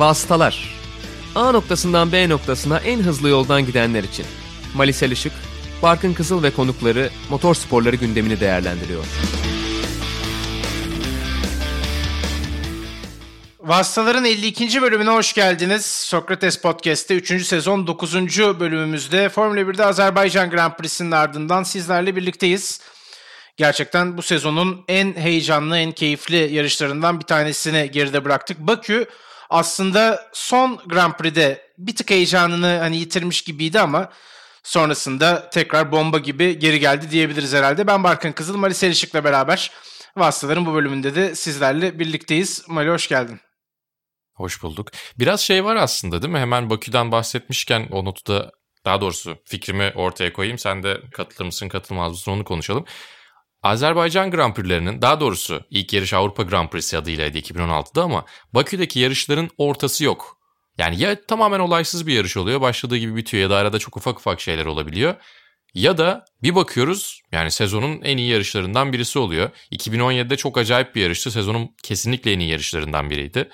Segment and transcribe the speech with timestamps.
[0.00, 0.74] Vasıtalar
[1.34, 4.26] A noktasından B noktasına en hızlı yoldan gidenler için.
[4.74, 5.32] Malisel Işık,
[5.82, 9.04] Barkın Kızıl ve konukları motor sporları gündemini değerlendiriyor.
[13.60, 14.82] Vasıtaların 52.
[14.82, 15.86] bölümüne hoş geldiniz.
[15.86, 17.46] Sokrates Podcast'te 3.
[17.46, 18.14] sezon 9.
[18.60, 22.80] bölümümüzde Formula 1'de Azerbaycan Grand Prix'sinin ardından sizlerle birlikteyiz.
[23.56, 28.58] Gerçekten bu sezonun en heyecanlı, en keyifli yarışlarından bir tanesini geride bıraktık.
[28.58, 29.06] Bakü
[29.50, 34.10] aslında son Grand Prix'de bir tık heyecanını hani yitirmiş gibiydi ama
[34.62, 37.86] sonrasında tekrar bomba gibi geri geldi diyebiliriz herhalde.
[37.86, 39.70] Ben Barkın Kızıl, Mali Selişik'le beraber
[40.16, 42.64] Vasıtaların bu bölümünde de sizlerle birlikteyiz.
[42.68, 43.40] Mali hoş geldin.
[44.34, 44.90] Hoş bulduk.
[45.18, 46.38] Biraz şey var aslında değil mi?
[46.38, 48.50] Hemen Bakü'den bahsetmişken o notu da
[48.84, 50.58] daha doğrusu fikrimi ortaya koyayım.
[50.58, 52.84] Sen de katılır mısın katılmaz mısın onu konuşalım.
[53.62, 59.50] Azerbaycan Grand Prix'lerinin daha doğrusu ilk yarış Avrupa Grand Prix'si adıylaydı 2016'da ama Bakü'deki yarışların
[59.58, 60.38] ortası yok.
[60.78, 64.18] Yani ya tamamen olaysız bir yarış oluyor başladığı gibi bitiyor ya da arada çok ufak
[64.18, 65.14] ufak şeyler olabiliyor.
[65.74, 69.50] Ya da bir bakıyoruz yani sezonun en iyi yarışlarından birisi oluyor.
[69.72, 71.30] 2017'de çok acayip bir yarıştı.
[71.30, 73.48] Sezonun kesinlikle en iyi yarışlarından biriydi.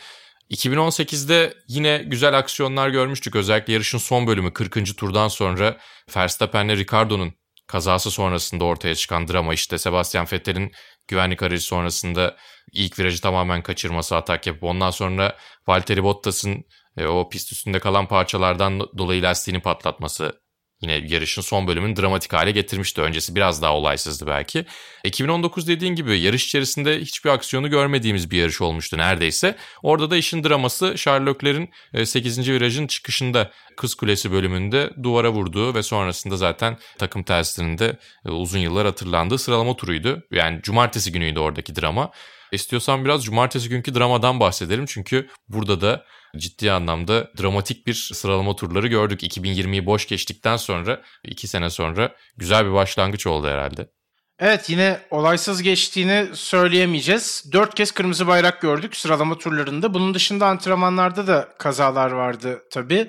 [0.50, 3.36] 2018'de yine güzel aksiyonlar görmüştük.
[3.36, 4.96] Özellikle yarışın son bölümü 40.
[4.96, 5.78] turdan sonra
[6.16, 7.32] Verstappen'le Ricardo'nun
[7.66, 9.54] kazası sonrasında ortaya çıkan drama.
[9.54, 10.72] İşte Sebastian Vettel'in
[11.08, 12.36] güvenlik aracı sonrasında
[12.72, 15.36] ilk virajı tamamen kaçırması atak yapıp ondan sonra
[15.68, 16.64] Valtteri Bottas'ın
[16.96, 20.40] e, o pist üstünde kalan parçalardan dolayı lastiğini patlatması
[20.80, 23.00] yine yarışın son bölümünü dramatik hale getirmişti.
[23.00, 24.64] Öncesi biraz daha olaysızdı belki.
[25.04, 29.56] 2019 dediğin gibi yarış içerisinde hiçbir aksiyonu görmediğimiz bir yarış olmuştu neredeyse.
[29.82, 31.70] Orada da işin draması Charles Leclerc'in
[32.04, 32.50] 8.
[32.50, 39.38] virajın çıkışında Kız Kulesi bölümünde duvara vurduğu ve sonrasında zaten takım terslerinde uzun yıllar hatırlandığı
[39.38, 40.22] sıralama turuydu.
[40.30, 42.10] Yani cumartesi günüydü oradaki drama.
[42.52, 46.04] İstiyorsan biraz cumartesi günkü dramadan bahsedelim çünkü burada da
[46.38, 49.22] ciddi anlamda dramatik bir sıralama turları gördük.
[49.22, 53.88] 2020'yi boş geçtikten sonra, iki sene sonra güzel bir başlangıç oldu herhalde.
[54.38, 57.44] Evet yine olaysız geçtiğini söyleyemeyeceğiz.
[57.52, 59.94] Dört kez kırmızı bayrak gördük sıralama turlarında.
[59.94, 63.08] Bunun dışında antrenmanlarda da kazalar vardı tabii.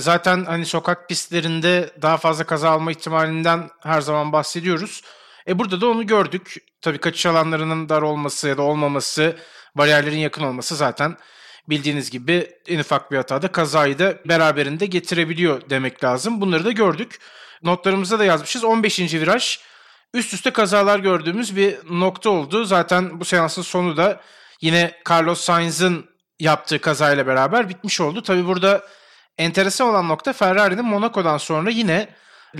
[0.00, 5.02] Zaten hani sokak pistlerinde daha fazla kaza alma ihtimalinden her zaman bahsediyoruz.
[5.48, 6.56] E burada da onu gördük.
[6.80, 9.36] Tabii kaçış alanlarının dar olması ya da olmaması,
[9.74, 11.16] bariyerlerin yakın olması zaten
[11.68, 16.40] bildiğiniz gibi en ufak bir hatada kazayı da beraberinde getirebiliyor demek lazım.
[16.40, 17.18] Bunları da gördük.
[17.62, 18.64] Notlarımızda da yazmışız.
[18.64, 19.00] 15.
[19.00, 19.58] viraj
[20.14, 22.64] üst üste kazalar gördüğümüz bir nokta oldu.
[22.64, 24.20] Zaten bu seansın sonu da
[24.60, 26.06] yine Carlos Sainz'ın
[26.40, 28.22] yaptığı kazayla beraber bitmiş oldu.
[28.22, 28.84] Tabi burada
[29.38, 32.08] enteresan olan nokta Ferrari'nin Monaco'dan sonra yine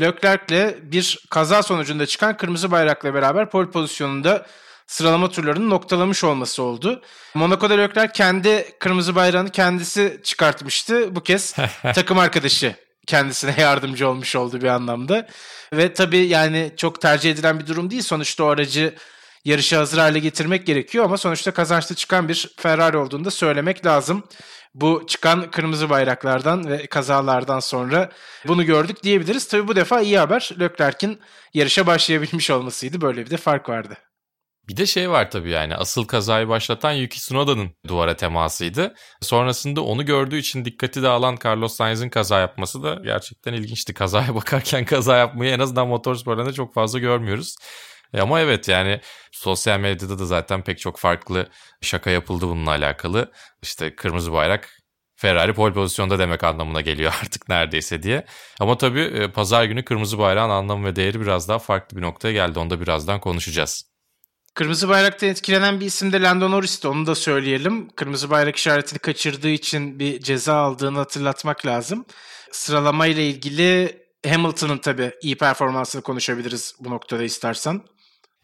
[0.01, 4.47] Leclerc'le bir kaza sonucunda çıkan kırmızı bayrakla beraber pole pozisyonunda
[4.88, 7.03] sıralama turlarını noktalamış olması oldu.
[7.34, 11.16] Monaco'da Leclerc kendi kırmızı bayrağını kendisi çıkartmıştı.
[11.16, 11.54] Bu kez
[11.94, 12.75] takım arkadaşı
[13.06, 15.28] kendisine yardımcı olmuş oldu bir anlamda.
[15.72, 18.03] Ve tabii yani çok tercih edilen bir durum değil.
[18.03, 18.94] Sonuçta o aracı
[19.44, 24.25] yarışa hazır hale getirmek gerekiyor ama sonuçta kazançlı çıkan bir Ferrari olduğunu da söylemek lazım.
[24.75, 28.10] Bu çıkan kırmızı bayraklardan ve kazalardan sonra
[28.47, 29.48] bunu gördük diyebiliriz.
[29.48, 31.21] Tabii bu defa iyi haber Leclerc'in
[31.54, 33.00] yarışa başlayabilmiş olmasıydı.
[33.00, 33.97] Böyle bir de fark vardı.
[34.69, 38.95] Bir de şey var tabii yani asıl kazayı başlatan Yuki Tsunoda'nın duvara temasıydı.
[39.21, 43.95] Sonrasında onu gördüğü için dikkati dağılan Carlos Sainz'in kaza yapması da gerçekten ilginçti.
[43.95, 47.57] Kazaya bakarken kaza yapmayı en azından motorsporlarında çok fazla görmüyoruz.
[48.15, 49.01] E ama evet yani
[49.33, 51.49] sosyal medyada da zaten pek çok farklı
[51.81, 53.33] şaka yapıldı bununla alakalı.
[53.62, 54.71] İşte kırmızı bayrak
[55.17, 58.25] Ferrari pole pozisyonda demek anlamına geliyor artık neredeyse diye.
[58.61, 62.33] Ama tabii e, pazar günü kırmızı bayrağın anlamı ve değeri biraz daha farklı bir noktaya
[62.33, 62.59] geldi.
[62.59, 63.97] Onu da birazdan konuşacağız.
[64.59, 67.89] Kırmızı bayraktan etkilenen bir isim de Lando Norris'ti onu da söyleyelim.
[67.89, 72.05] Kırmızı bayrak işaretini kaçırdığı için bir ceza aldığını hatırlatmak lazım.
[72.53, 77.81] Sıralama ile ilgili Hamilton'ın tabii iyi performansını konuşabiliriz bu noktada istersen.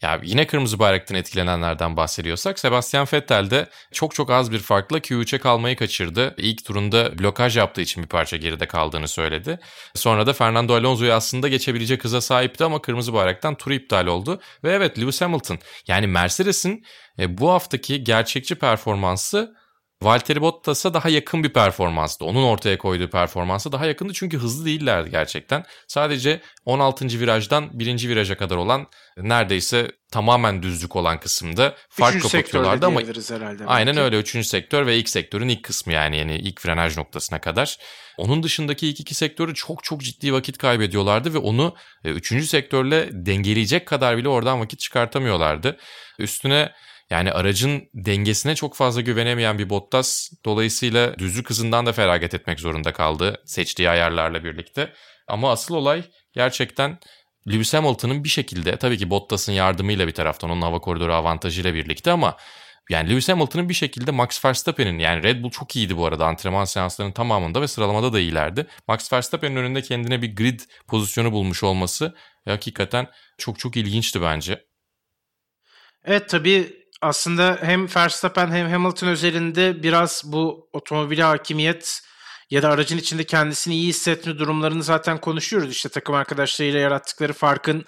[0.05, 5.39] Ya yine kırmızı bayraktan etkilenenlerden bahsediyorsak Sebastian Vettel de çok çok az bir farkla Q3'e
[5.39, 6.35] kalmayı kaçırdı.
[6.39, 9.59] İlk turunda blokaj yaptığı için bir parça geride kaldığını söyledi.
[9.95, 14.41] Sonra da Fernando Alonso'yu aslında geçebilecek hıza sahipti ama kırmızı bayraktan turu iptal oldu.
[14.65, 15.59] Ve evet Lewis Hamilton
[15.89, 16.85] yani Mercedes'in
[17.19, 19.55] e, bu haftaki gerçekçi performansı
[20.03, 22.25] Valtteri Bottas'a daha yakın bir performanstı.
[22.25, 25.65] Onun ortaya koyduğu performansa daha yakındı çünkü hızlı değillerdi gerçekten.
[25.89, 27.07] Sadece 16.
[27.07, 28.09] virajdan 1.
[28.09, 28.87] viraja kadar olan
[29.17, 34.47] neredeyse tamamen düzlük olan kısımda fark kapatıyorlardı ama herhalde aynen öyle 3.
[34.47, 37.79] sektör ve ilk sektörün ilk kısmı yani yani ilk frenaj noktasına kadar.
[38.19, 41.75] Onun dışındaki ilk iki sektörü çok çok ciddi vakit kaybediyorlardı ve onu
[42.05, 42.33] 3.
[42.33, 45.77] E, sektörle dengeleyecek kadar bile oradan vakit çıkartamıyorlardı.
[46.19, 46.73] Üstüne
[47.15, 52.93] Yani aracın dengesine çok fazla güvenemeyen bir Bottas dolayısıyla düzlük hızından da feragat etmek zorunda
[52.93, 54.93] kaldı seçtiği ayarlarla birlikte.
[55.29, 56.99] Ama asıl olay gerçekten
[57.49, 62.11] Lewis Hamilton'ın bir şekilde tabii ki Bottas'ın yardımıyla bir taraftan onun hava koridoru avantajıyla birlikte
[62.11, 62.37] ama
[62.91, 66.65] yani Lewis Hamilton'ın bir şekilde Max Verstappen'in yani Red Bull çok iyiydi bu arada antrenman
[66.65, 68.67] seanslarının tamamında ve sıralamada da iyilerdi.
[68.89, 72.15] Max Verstappen'in önünde kendine bir grid pozisyonu bulmuş olması
[72.49, 73.07] hakikaten
[73.39, 74.65] çok çok ilginçti bence.
[76.05, 82.03] Evet tabii aslında hem Verstappen hem Hamilton özelinde biraz bu otomobile hakimiyet
[82.51, 85.71] ya da aracın içinde kendisini iyi hissetme durumlarını zaten konuşuyoruz.
[85.71, 87.85] İşte takım arkadaşlarıyla yarattıkları farkın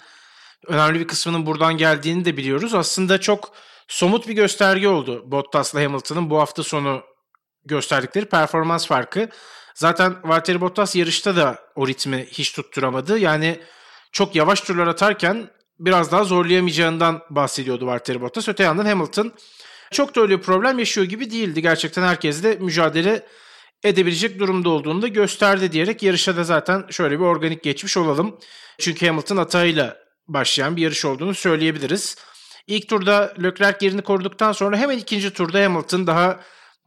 [0.67, 2.73] önemli bir kısmının buradan geldiğini de biliyoruz.
[2.73, 3.53] Aslında çok
[3.87, 7.03] somut bir gösterge oldu Bottas'la Hamilton'ın bu hafta sonu
[7.65, 9.29] gösterdikleri performans farkı.
[9.75, 13.19] Zaten Valtteri Bottas yarışta da o ritmi hiç tutturamadı.
[13.19, 13.61] Yani
[14.11, 15.49] çok yavaş turlar atarken
[15.79, 18.49] biraz daha zorlayamayacağından bahsediyordu Valtteri Bottas.
[18.49, 19.33] Öte yandan Hamilton
[19.91, 21.61] çok da öyle bir problem yaşıyor gibi değildi.
[21.61, 23.25] Gerçekten herkesle mücadele
[23.83, 28.39] edebilecek durumda olduğunu da gösterdi diyerek yarışa da zaten şöyle bir organik geçmiş olalım.
[28.79, 29.97] Çünkü Hamilton hatayla
[30.27, 32.15] başlayan bir yarış olduğunu söyleyebiliriz.
[32.67, 36.39] İlk turda Leclerc yerini koruduktan sonra hemen ikinci turda Hamilton daha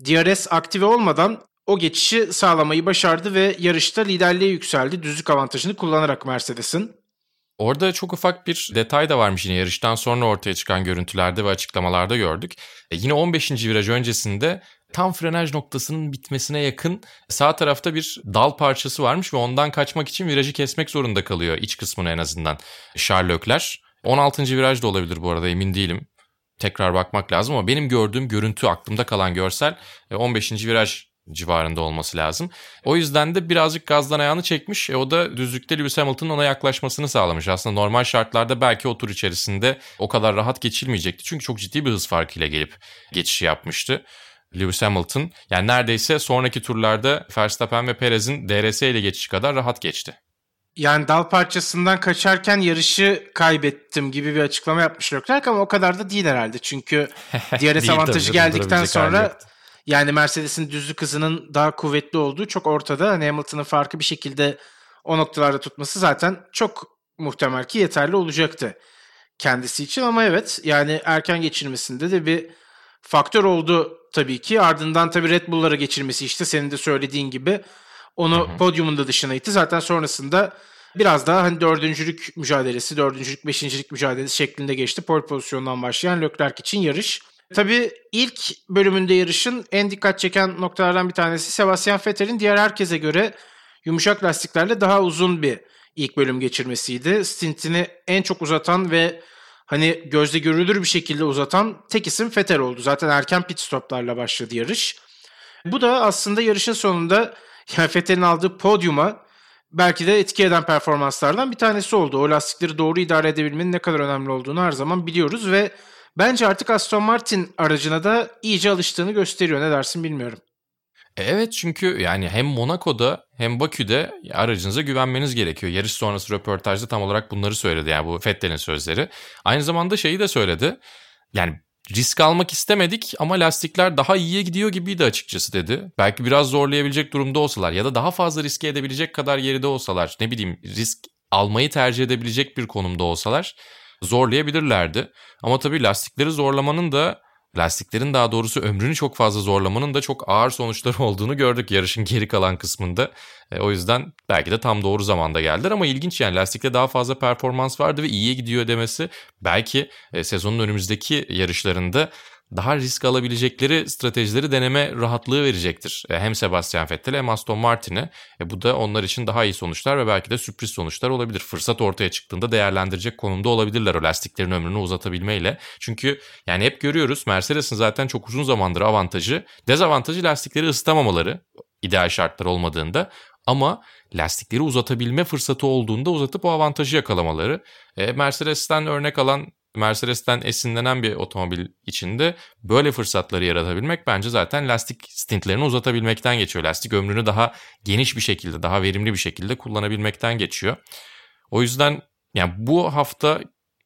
[0.05, 7.00] DRS aktive olmadan o geçişi sağlamayı başardı ve yarışta liderliğe yükseldi düzlük avantajını kullanarak Mercedes'in.
[7.61, 12.17] Orada çok ufak bir detay da varmış yine yarıştan sonra ortaya çıkan görüntülerde ve açıklamalarda
[12.17, 12.55] gördük.
[12.91, 13.51] E yine 15.
[13.51, 14.62] viraj öncesinde
[14.93, 20.29] tam frenaj noktasının bitmesine yakın sağ tarafta bir dal parçası varmış ve ondan kaçmak için
[20.29, 22.59] virajı kesmek zorunda kalıyor iç kısmını en azından
[23.11, 23.67] Leclerc.
[24.05, 24.43] 16.
[24.43, 26.07] viraj da olabilir bu arada emin değilim.
[26.59, 29.77] Tekrar bakmak lazım ama benim gördüğüm görüntü aklımda kalan görsel
[30.11, 30.53] 15.
[30.53, 32.51] E, viraj civarında olması lazım.
[32.85, 34.91] O yüzden de birazcık gazdan ayağını çekmiş.
[34.91, 37.49] E, o da düzlükte Lewis Hamilton'ın ona yaklaşmasını sağlamış.
[37.49, 41.25] Aslında normal şartlarda belki o tur içerisinde o kadar rahat geçilmeyecekti.
[41.25, 42.77] Çünkü çok ciddi bir hız farkıyla gelip
[43.13, 44.05] geçişi yapmıştı.
[44.55, 50.15] Lewis Hamilton yani neredeyse sonraki turlarda Verstappen ve Perez'in DRS ile geçişi kadar rahat geçti.
[50.77, 56.11] Yani dal parçasından kaçarken yarışı kaybettim gibi bir açıklama yapmış Leclerc ama o kadar da
[56.11, 56.59] değil herhalde.
[56.59, 59.39] Çünkü DRS avantajı geldikten sonra
[59.91, 63.09] yani Mercedes'in düzlük hızının daha kuvvetli olduğu çok ortada.
[63.11, 64.59] Hani Hamilton'ın farkı bir şekilde
[65.05, 66.87] o noktalarda tutması zaten çok
[67.19, 68.79] muhtemel ki yeterli olacaktı
[69.39, 70.03] kendisi için.
[70.03, 72.51] Ama evet yani erken geçirmesinde de bir
[73.03, 74.61] faktör oldu tabii ki.
[74.61, 77.61] Ardından tabii Red Bull'lara geçirmesi işte senin de söylediğin gibi
[78.17, 78.57] onu hı hı.
[78.57, 79.51] podyumun da dışına itti.
[79.51, 80.53] Zaten sonrasında
[80.97, 85.03] biraz daha hani dördüncülük mücadelesi, dördüncülük, beşincilik mücadelesi şeklinde geçti.
[85.03, 87.30] Pole pozisyonundan başlayan Leclerc için yarış.
[87.55, 93.35] Tabii ilk bölümünde yarışın en dikkat çeken noktalardan bir tanesi Sebastian Vettel'in diğer herkese göre
[93.85, 95.61] yumuşak lastiklerle daha uzun bir
[95.97, 97.25] ilk bölüm geçirmesiydi.
[97.25, 99.20] Stintini en çok uzatan ve
[99.67, 102.81] hani gözde görülür bir şekilde uzatan tek isim Vettel oldu.
[102.81, 104.97] Zaten erken pit stoplarla başladı yarış.
[105.64, 107.35] Bu da aslında yarışın sonunda
[107.76, 109.26] yani Vettel'in aldığı podyuma
[109.73, 112.19] belki de etki eden performanslardan bir tanesi oldu.
[112.19, 115.70] O lastikleri doğru idare edebilmenin ne kadar önemli olduğunu her zaman biliyoruz ve
[116.19, 119.61] bence artık Aston Martin aracına da iyice alıştığını gösteriyor.
[119.61, 120.39] Ne dersin bilmiyorum.
[121.17, 125.73] E, evet çünkü yani hem Monaco'da hem Bakü'de aracınıza güvenmeniz gerekiyor.
[125.73, 129.09] Yarış sonrası röportajda tam olarak bunları söyledi yani bu Fettel'in sözleri.
[129.45, 130.77] Aynı zamanda şeyi de söyledi.
[131.33, 131.61] Yani
[131.97, 135.93] risk almak istemedik ama lastikler daha iyiye gidiyor gibiydi açıkçası dedi.
[135.99, 140.31] Belki biraz zorlayabilecek durumda olsalar ya da daha fazla riske edebilecek kadar geride olsalar ne
[140.31, 140.99] bileyim risk
[141.31, 143.57] almayı tercih edebilecek bir konumda olsalar
[144.02, 145.12] zorlayabilirlerdi.
[145.42, 147.23] Ama tabii lastikleri zorlamanın da
[147.59, 152.28] lastiklerin daha doğrusu ömrünü çok fazla zorlamanın da çok ağır sonuçları olduğunu gördük yarışın geri
[152.28, 153.11] kalan kısmında.
[153.52, 157.19] E, o yüzden belki de tam doğru zamanda geldiler ama ilginç yani lastikte daha fazla
[157.19, 159.09] performans vardı ve iyiye gidiyor demesi
[159.40, 162.11] belki e, sezonun önümüzdeki yarışlarında
[162.57, 166.04] daha risk alabilecekleri stratejileri deneme rahatlığı verecektir.
[166.11, 168.11] E, hem Sebastian Vettel hem Aston Martin'e.
[168.40, 171.38] E, bu da onlar için daha iyi sonuçlar ve belki de sürpriz sonuçlar olabilir.
[171.38, 175.59] Fırsat ortaya çıktığında değerlendirecek konumda olabilirler o lastiklerin ömrünü uzatabilmeyle.
[175.80, 181.40] Çünkü yani hep görüyoruz Mercedes'in zaten çok uzun zamandır avantajı, dezavantajı lastikleri ısıtamamaları
[181.83, 183.11] ideal şartlar olmadığında
[183.47, 183.83] ama
[184.14, 187.64] lastikleri uzatabilme fırsatı olduğunda uzatıp o avantajı yakalamaları.
[187.97, 189.47] E, Mercedes'ten örnek alan
[189.77, 196.65] Mercedes'ten esinlenen bir otomobil içinde böyle fırsatları yaratabilmek bence zaten lastik stintlerini uzatabilmekten geçiyor.
[196.65, 197.53] Lastik ömrünü daha
[197.85, 200.77] geniş bir şekilde, daha verimli bir şekilde kullanabilmekten geçiyor.
[201.50, 202.03] O yüzden
[202.35, 203.41] yani bu hafta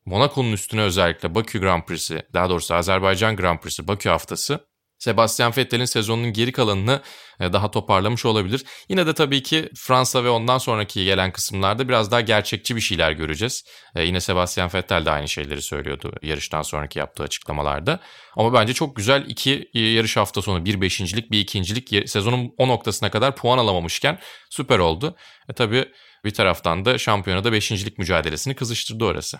[0.04, 5.84] Monaco'nun üstüne özellikle Bakü Grand Prix'si, daha doğrusu Azerbaycan Grand Prix'si, Bakü haftası Sebastian Vettel'in
[5.84, 7.02] sezonunun geri kalanını
[7.40, 8.64] e, daha toparlamış olabilir.
[8.88, 13.12] Yine de tabii ki Fransa ve ondan sonraki gelen kısımlarda biraz daha gerçekçi bir şeyler
[13.12, 13.64] göreceğiz.
[13.94, 18.00] E, yine Sebastian Vettel de aynı şeyleri söylüyordu yarıştan sonraki yaptığı açıklamalarda.
[18.36, 23.10] Ama bence çok güzel iki yarış hafta sonu bir beşincilik bir ikincilik sezonun o noktasına
[23.10, 24.18] kadar puan alamamışken
[24.50, 25.16] süper oldu.
[25.48, 25.84] E tabii
[26.24, 29.38] bir taraftan da şampiyonada beşincilik mücadelesini kızıştırdı orası.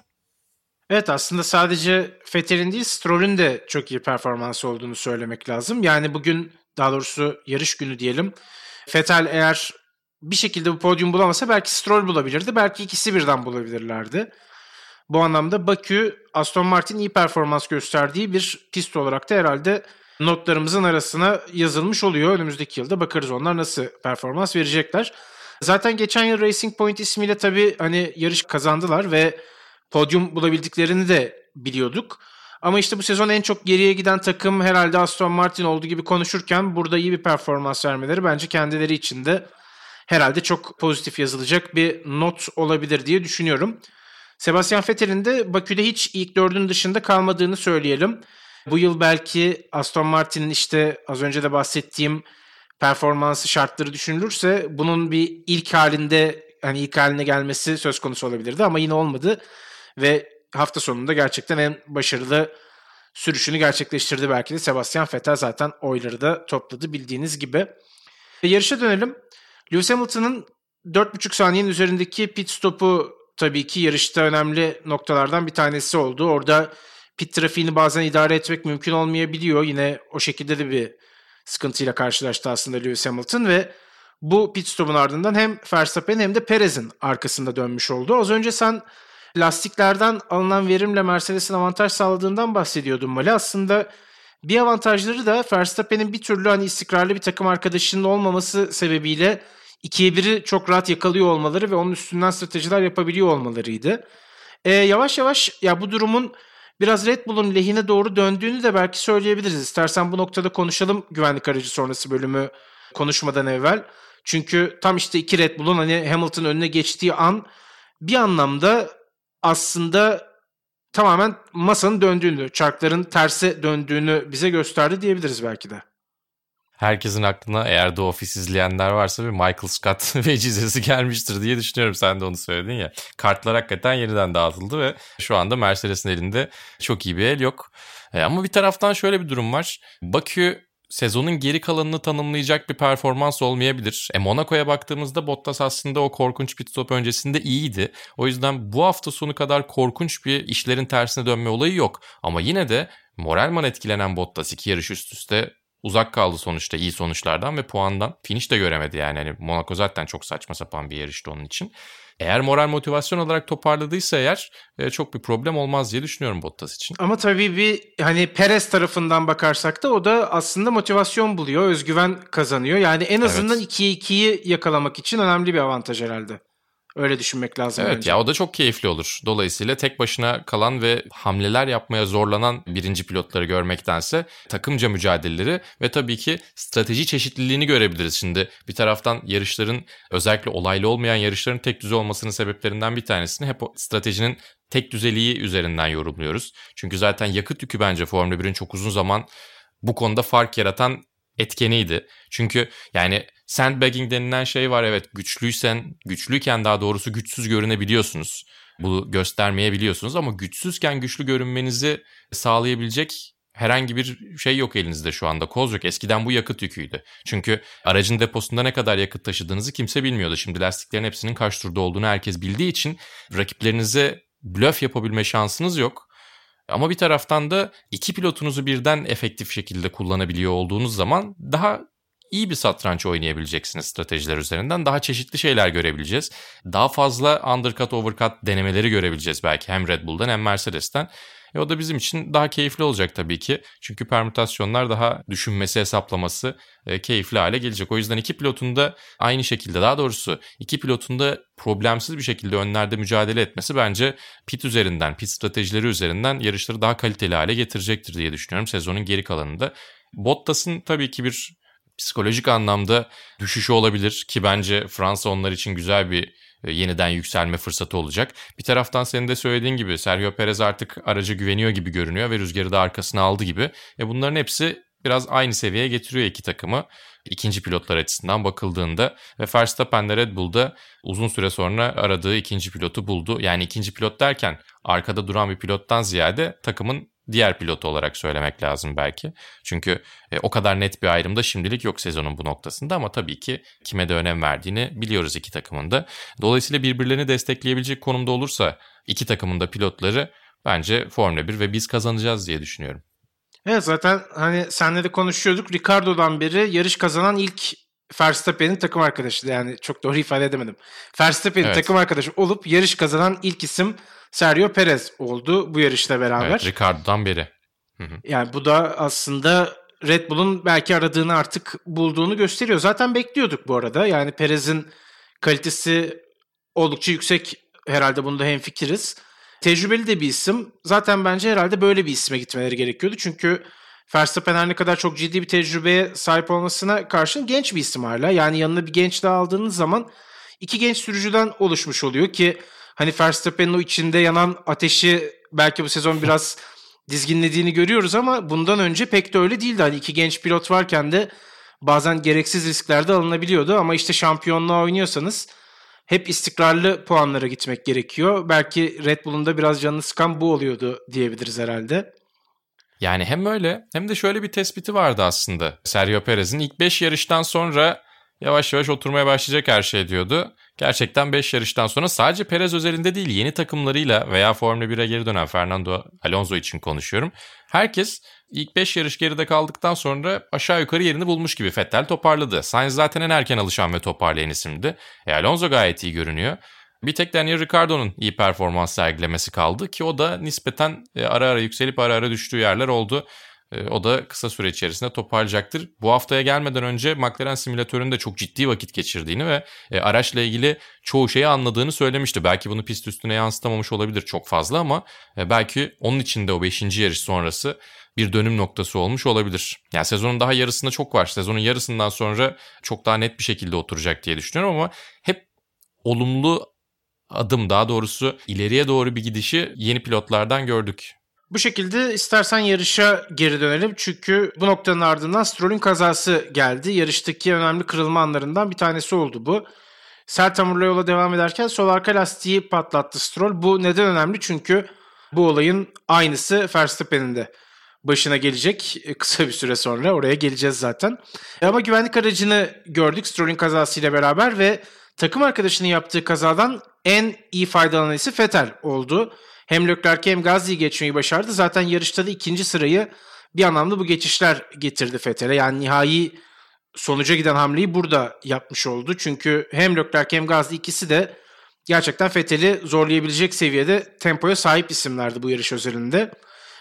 [0.91, 5.83] Evet aslında sadece Fettel'in değil Stroll'ün de çok iyi performansı olduğunu söylemek lazım.
[5.83, 8.33] Yani bugün daha doğrusu yarış günü diyelim.
[8.89, 9.73] Fettel eğer
[10.23, 12.57] bir şekilde bu podyum bulamasa belki Stroll bulabilirdi.
[12.57, 14.31] Belki ikisi birden bulabilirlerdi.
[15.09, 19.83] Bu anlamda Bakü Aston Martin iyi performans gösterdiği bir pist olarak da herhalde
[20.21, 22.35] notlarımızın arasına yazılmış oluyor.
[22.35, 25.13] Önümüzdeki yılda bakarız onlar nasıl performans verecekler.
[25.63, 29.41] Zaten geçen yıl Racing Point ismiyle tabii hani yarış kazandılar ve
[29.95, 32.19] podyum bulabildiklerini de biliyorduk.
[32.63, 36.77] Ama işte bu sezon en çok geriye giden takım herhalde Aston Martin olduğu gibi konuşurken
[36.77, 39.47] burada iyi bir performans vermeleri bence kendileri için de
[40.07, 43.81] herhalde çok pozitif yazılacak bir not olabilir diye düşünüyorum.
[44.39, 48.21] Sebastian Vettel'in de Bakü'de hiç ilk dördün dışında kalmadığını söyleyelim.
[48.71, 52.23] Bu yıl belki Aston Martin'in işte az önce de bahsettiğim
[52.81, 58.79] performansı şartları düşünülürse bunun bir ilk halinde hani ilk haline gelmesi söz konusu olabilirdi ama
[58.79, 59.41] yine olmadı
[59.99, 62.53] ve hafta sonunda gerçekten en başarılı
[63.15, 67.67] sürüşünü gerçekleştirdi belki de Sebastian Vettel zaten oyları da topladı bildiğiniz gibi.
[68.43, 69.17] E, yarışa dönelim.
[69.73, 70.47] Lewis Hamilton'ın
[70.87, 76.29] 4,5 saniyenin üzerindeki pit stopu tabii ki yarışta önemli noktalardan bir tanesi oldu.
[76.29, 76.73] Orada
[77.17, 79.63] pit trafiğini bazen idare etmek mümkün olmayabiliyor.
[79.63, 80.93] Yine o şekilde de bir
[81.45, 83.73] sıkıntıyla karşılaştı aslında Lewis Hamilton ve
[84.23, 88.17] bu pit stopun ardından hem Verstappen hem de Perez'in arkasında dönmüş oldu.
[88.17, 88.83] Az önce sen
[89.37, 93.33] lastiklerden alınan verimle Mercedes'in avantaj sağladığından bahsediyordum Mali.
[93.33, 93.91] Aslında
[94.45, 99.43] bir avantajları da Verstappen'in bir türlü hani istikrarlı bir takım arkadaşının olmaması sebebiyle
[99.83, 104.05] ikiye biri çok rahat yakalıyor olmaları ve onun üstünden stratejiler yapabiliyor olmalarıydı.
[104.65, 106.35] Ee, yavaş yavaş ya bu durumun
[106.81, 109.63] biraz Red Bull'un lehine doğru döndüğünü de belki söyleyebiliriz.
[109.63, 112.49] İstersen bu noktada konuşalım güvenlik aracı sonrası bölümü
[112.95, 113.85] konuşmadan evvel.
[114.25, 117.47] Çünkü tam işte iki Red Bull'un hani Hamilton önüne geçtiği an
[118.01, 118.91] bir anlamda
[119.45, 120.27] aslında
[120.93, 125.83] tamamen masanın döndüğünü, çarkların terse döndüğünü bize gösterdi diyebiliriz belki de.
[126.77, 131.95] Herkesin aklına eğer The Office izleyenler varsa bir Michael Scott vecizesi gelmiştir diye düşünüyorum.
[131.95, 132.93] Sen de onu söyledin ya.
[133.17, 137.71] Kartlar hakikaten yeniden dağıtıldı ve şu anda Mercedes'in elinde çok iyi bir el yok.
[138.13, 139.81] E, ama bir taraftan şöyle bir durum var.
[140.03, 144.09] Bakü sezonun geri kalanını tanımlayacak bir performans olmayabilir.
[144.15, 147.93] E Monaco'ya baktığımızda Bottas aslında o korkunç pit stop öncesinde iyiydi.
[148.17, 152.01] O yüzden bu hafta sonu kadar korkunç bir işlerin tersine dönme olayı yok.
[152.23, 155.51] Ama yine de moralman etkilenen Bottas iki yarış üst üste
[155.83, 158.17] uzak kaldı sonuçta iyi sonuçlardan ve puandan.
[158.23, 159.19] Finish de göremedi yani.
[159.19, 161.73] yani Monaco zaten çok saçma sapan bir yarıştı onun için.
[162.21, 166.97] Eğer moral motivasyon olarak toparladıysa eğer e, çok bir problem olmaz diye düşünüyorum Bottas için.
[166.99, 172.79] Ama tabii bir hani Perez tarafından bakarsak da o da aslında motivasyon buluyor, özgüven kazanıyor.
[172.79, 173.81] Yani en azından evet.
[173.81, 176.41] 2'ye 2'yi yakalamak için önemli bir avantaj herhalde.
[176.97, 177.85] Öyle düşünmek lazım.
[177.87, 178.11] Evet bence.
[178.11, 179.21] ya o da çok keyifli olur.
[179.27, 186.17] Dolayısıyla tek başına kalan ve hamleler yapmaya zorlanan birinci pilotları görmektense takımca mücadeleleri ve tabii
[186.17, 188.15] ki strateji çeşitliliğini görebiliriz.
[188.15, 193.61] Şimdi bir taraftan yarışların özellikle olaylı olmayan yarışların tek düze olmasının sebeplerinden bir tanesini hep
[193.77, 194.39] stratejinin
[194.71, 196.53] tek düzeliği üzerinden yorumluyoruz.
[196.77, 199.27] Çünkü zaten yakıt yükü bence Formula 1'in çok uzun zaman
[199.83, 201.03] bu konuda fark yaratan
[201.39, 202.07] etkeniydi.
[202.31, 208.45] Çünkü yani sandbagging denilen şey var evet güçlüysen güçlüyken daha doğrusu güçsüz görünebiliyorsunuz.
[208.81, 215.47] Bunu göstermeyebiliyorsunuz ama güçsüzken güçlü görünmenizi sağlayabilecek herhangi bir şey yok elinizde şu anda.
[215.47, 215.85] Koz yok.
[215.85, 217.03] Eskiden bu yakıt yüküydü.
[217.27, 220.37] Çünkü aracın deposunda ne kadar yakıt taşıdığınızı kimse bilmiyordu.
[220.37, 222.99] Şimdi lastiklerin hepsinin kaç turda olduğunu herkes bildiği için
[223.37, 226.04] rakiplerinize blöf yapabilme şansınız yok.
[226.69, 231.81] Ama bir taraftan da iki pilotunuzu birden efektif şekilde kullanabiliyor olduğunuz zaman daha
[232.31, 234.87] iyi bir satranç oynayabileceksiniz stratejiler üzerinden.
[234.87, 236.31] Daha çeşitli şeyler görebileceğiz.
[236.65, 241.09] Daha fazla undercut overcut denemeleri görebileceğiz belki hem Red Bull'dan hem Mercedes'ten.
[241.55, 243.63] E o da bizim için daha keyifli olacak tabii ki.
[243.81, 246.57] Çünkü permütasyonlar daha düşünmesi, hesaplaması
[246.87, 247.93] e, keyifli hale gelecek.
[247.93, 252.57] O yüzden iki pilotun da aynı şekilde daha doğrusu iki pilotun da problemsiz bir şekilde
[252.57, 258.33] önlerde mücadele etmesi bence pit üzerinden, pit stratejileri üzerinden yarışları daha kaliteli hale getirecektir diye
[258.33, 259.75] düşünüyorum sezonun geri kalanında.
[260.15, 261.55] Bottas'ın tabii ki bir
[261.99, 263.09] psikolojik anlamda
[263.41, 266.35] düşüşü olabilir ki bence Fransa onlar için güzel bir
[266.73, 268.35] yeniden yükselme fırsatı olacak.
[268.59, 272.73] Bir taraftan senin de söylediğin gibi Sergio Perez artık araca güveniyor gibi görünüyor ve rüzgarı
[272.73, 273.71] da arkasına aldı gibi.
[273.99, 276.87] E bunların hepsi biraz aynı seviyeye getiriyor iki takımı.
[277.31, 283.07] ikinci pilotlar açısından bakıldığında ve Verstappen de Red Bull'da uzun süre sonra aradığı ikinci pilotu
[283.07, 283.41] buldu.
[283.41, 288.97] Yani ikinci pilot derken arkada duran bir pilottan ziyade takımın diğer pilotu olarak söylemek lazım
[288.97, 289.33] belki.
[289.65, 290.03] Çünkü
[290.33, 293.63] e, o kadar net bir ayrım da şimdilik yok sezonun bu noktasında ama tabii ki
[293.85, 296.07] kime de önem verdiğini biliyoruz iki takımın da.
[296.43, 300.31] Dolayısıyla birbirlerini destekleyebilecek konumda olursa iki takımın da pilotları
[300.65, 303.03] bence Formula 1 ve biz kazanacağız diye düşünüyorum.
[303.67, 305.73] Evet zaten hani senle de konuşuyorduk.
[305.73, 307.75] Ricardo'dan beri yarış kazanan ilk
[308.21, 309.47] Verstappen'in takım arkadaşı.
[309.47, 310.77] Yani çok doğru ifade edemedim.
[311.21, 311.75] Verstappen'in evet.
[311.75, 313.97] takım arkadaşı olup yarış kazanan ilk isim
[314.35, 316.51] Sergio Perez oldu bu yarışla beraber.
[316.51, 317.49] Evet, Ricardo'dan beri.
[317.97, 318.15] Hı hı.
[318.25, 319.73] Yani bu da aslında
[320.07, 322.79] Red Bull'un belki aradığını artık bulduğunu gösteriyor.
[322.79, 324.07] Zaten bekliyorduk bu arada.
[324.07, 324.87] Yani Perez'in
[325.41, 326.23] kalitesi
[326.75, 327.55] oldukça yüksek
[327.89, 329.17] herhalde bunda hemfikiriz.
[329.61, 330.73] Tecrübeli de bir isim.
[330.85, 333.17] Zaten bence herhalde böyle bir isme gitmeleri gerekiyordu.
[333.17, 333.63] Çünkü
[334.15, 338.31] Verstappen her ne kadar çok ciddi bir tecrübeye sahip olmasına karşın genç bir isim hala.
[338.31, 340.11] Yani yanına bir genç daha aldığınız zaman
[340.61, 342.59] iki genç sürücüden oluşmuş oluyor ki
[342.95, 346.57] hani Verstappen'in o içinde yanan ateşi belki bu sezon biraz
[347.11, 349.83] dizginlediğini görüyoruz ama bundan önce pek de öyle değildi.
[349.83, 351.29] Hani iki genç pilot varken de
[351.83, 355.49] bazen gereksiz riskler de alınabiliyordu ama işte şampiyonluğa oynuyorsanız
[356.07, 358.49] hep istikrarlı puanlara gitmek gerekiyor.
[358.49, 362.13] Belki Red Bull'un da biraz canını sıkan bu oluyordu diyebiliriz herhalde.
[363.01, 365.79] Yani hem öyle hem de şöyle bir tespiti vardı aslında.
[365.85, 368.03] Sergio Perez'in ilk 5 yarıştan sonra
[368.41, 370.55] yavaş yavaş oturmaya başlayacak her şey diyordu.
[370.77, 375.47] Gerçekten 5 yarıştan sonra sadece Perez özelinde değil yeni takımlarıyla veya Formula 1'e geri dönen
[375.47, 377.33] Fernando Alonso için konuşuyorum.
[377.71, 382.63] Herkes ilk 5 yarış geride kaldıktan sonra aşağı yukarı yerini bulmuş gibi Vettel toparladı.
[382.63, 384.97] Sainz zaten en erken alışan ve toparlayan isimdi.
[385.27, 386.57] E Alonso gayet iyi görünüyor.
[387.03, 391.61] Bir tek Daniel Ricciardo'nun iyi performans sergilemesi kaldı ki o da nispeten e, ara ara
[391.61, 393.27] yükselip ara ara düştüğü yerler oldu.
[393.75, 395.89] E, o da kısa süre içerisinde toparlayacaktır.
[396.01, 401.29] Bu haftaya gelmeden önce McLaren simülatöründe çok ciddi vakit geçirdiğini ve e, araçla ilgili çoğu
[401.29, 402.45] şeyi anladığını söylemişti.
[402.45, 405.05] Belki bunu pist üstüne yansıtamamış olabilir çok fazla ama
[405.37, 406.83] belki onun için de o 5.
[406.99, 407.79] yarış sonrası
[408.17, 409.83] bir dönüm noktası olmuş olabilir.
[409.93, 411.27] Yani sezonun daha yarısında çok var.
[411.27, 414.91] Sezonun yarısından sonra çok daha net bir şekilde oturacak diye düşünüyorum ama
[415.23, 415.49] hep
[416.05, 416.75] olumlu
[417.31, 421.15] adım daha doğrusu ileriye doğru bir gidişi yeni pilotlardan gördük.
[421.51, 423.95] Bu şekilde istersen yarışa geri dönelim.
[423.97, 426.93] Çünkü bu noktanın ardından Stroll'ün kazası geldi.
[426.93, 429.65] Yarıştaki önemli kırılma anlarından bir tanesi oldu bu.
[430.27, 433.63] Sert hamurla yola devam ederken sol arka lastiği patlattı Stroll.
[433.63, 434.41] Bu neden önemli?
[434.41, 434.87] Çünkü
[435.33, 437.53] bu olayın aynısı Verstappen'in de
[438.05, 440.13] başına gelecek kısa bir süre sonra.
[440.13, 441.19] Oraya geleceğiz zaten.
[441.63, 444.83] Ama güvenlik aracını gördük Stroll'ün kazasıyla beraber ve
[445.17, 449.33] takım arkadaşının yaptığı kazadan en iyi faydalanan ise Vettel oldu.
[449.67, 451.53] Hem Leclerc hem Gasly'yi geçmeyi başardı.
[451.53, 453.09] Zaten yarışta da ikinci sırayı
[453.57, 455.55] bir anlamda bu geçişler getirdi Vettel'e.
[455.55, 456.33] Yani nihai
[456.97, 459.17] sonuca giden hamleyi burada yapmış oldu.
[459.17, 461.37] Çünkü hem Leclerc hem Gasly ikisi de
[461.85, 466.31] gerçekten Vettel'i zorlayabilecek seviyede tempoya sahip isimlerdi bu yarış özelinde.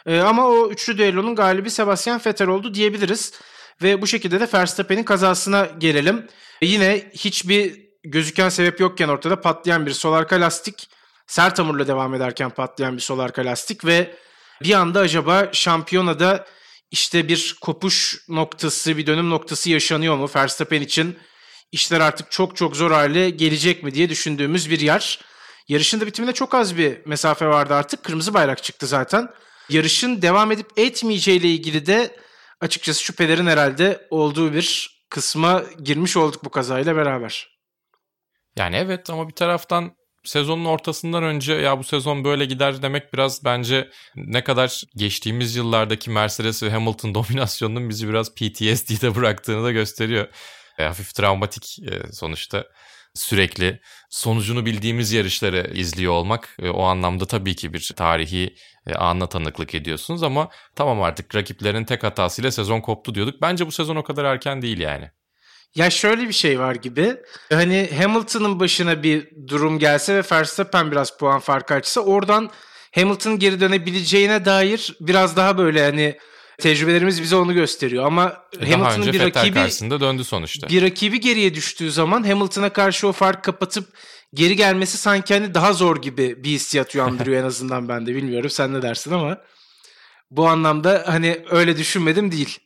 [0.05, 3.33] Ee, ama o üçlü düellonun galibi Sebastian Vettel oldu diyebiliriz.
[3.81, 6.27] Ve bu şekilde de Verstappen'in kazasına gelelim.
[6.61, 10.89] Ee, yine hiçbir gözüken sebep yokken ortada patlayan bir sol arka lastik.
[11.27, 14.15] Sert hamurla devam ederken patlayan bir sol arka lastik ve
[14.63, 16.47] bir anda acaba şampiyonada
[16.91, 21.17] işte bir kopuş noktası, bir dönüm noktası yaşanıyor mu Verstappen için?
[21.73, 25.19] işler artık çok çok zor hale gelecek mi diye düşündüğümüz bir yer.
[25.67, 28.03] Yarışın da bitimine çok az bir mesafe vardı artık.
[28.03, 29.29] Kırmızı bayrak çıktı zaten.
[29.69, 32.15] Yarışın devam edip etmeyeceği ile ilgili de
[32.61, 37.59] açıkçası şüphelerin herhalde olduğu bir kısma girmiş olduk bu kazayla beraber.
[38.57, 43.45] Yani evet ama bir taraftan sezonun ortasından önce ya bu sezon böyle gider demek biraz
[43.45, 50.27] bence ne kadar geçtiğimiz yıllardaki Mercedes ve Hamilton dominasyonunun bizi biraz PTSD'de bıraktığını da gösteriyor.
[50.77, 52.65] E, hafif travmatik e, sonuçta
[53.13, 58.55] sürekli sonucunu bildiğimiz yarışları izliyor olmak e, o anlamda tabii ki bir tarihi
[58.87, 63.41] e, anla tanıklık ediyorsunuz ama tamam artık rakiplerin tek hatasıyla sezon koptu diyorduk.
[63.41, 65.11] Bence bu sezon o kadar erken değil yani.
[65.75, 67.15] Ya şöyle bir şey var gibi.
[67.53, 72.49] Hani Hamilton'ın başına bir durum gelse ve Verstappen biraz puan farkı açsa oradan
[72.95, 76.17] Hamilton'ın geri dönebileceğine dair biraz daha böyle hani
[76.57, 80.69] tecrübelerimiz bize onu gösteriyor ama e Hamilton'ın bir rakibi karşısında döndü sonuçta.
[80.69, 83.87] Bir rakibi geriye düştüğü zaman Hamilton'a karşı o fark kapatıp
[84.33, 88.49] geri gelmesi sanki hani daha zor gibi bir hissiyat uyandırıyor en azından ben de bilmiyorum
[88.49, 89.37] sen ne dersin ama
[90.31, 92.59] bu anlamda hani öyle düşünmedim değil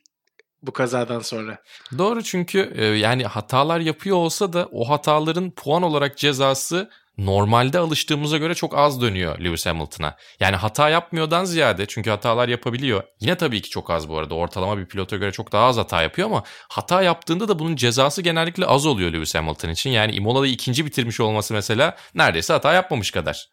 [0.64, 1.58] bu kazadan sonra.
[1.98, 8.38] Doğru çünkü e, yani hatalar yapıyor olsa da o hataların puan olarak cezası normalde alıştığımıza
[8.38, 10.16] göre çok az dönüyor Lewis Hamilton'a.
[10.40, 13.04] Yani hata yapmıyordan ziyade çünkü hatalar yapabiliyor.
[13.20, 14.34] Yine tabii ki çok az bu arada.
[14.36, 18.22] Ortalama bir pilota göre çok daha az hata yapıyor ama hata yaptığında da bunun cezası
[18.22, 19.90] genellikle az oluyor Lewis Hamilton için.
[19.90, 23.50] Yani Imola'da ikinci bitirmiş olması mesela neredeyse hata yapmamış kadar.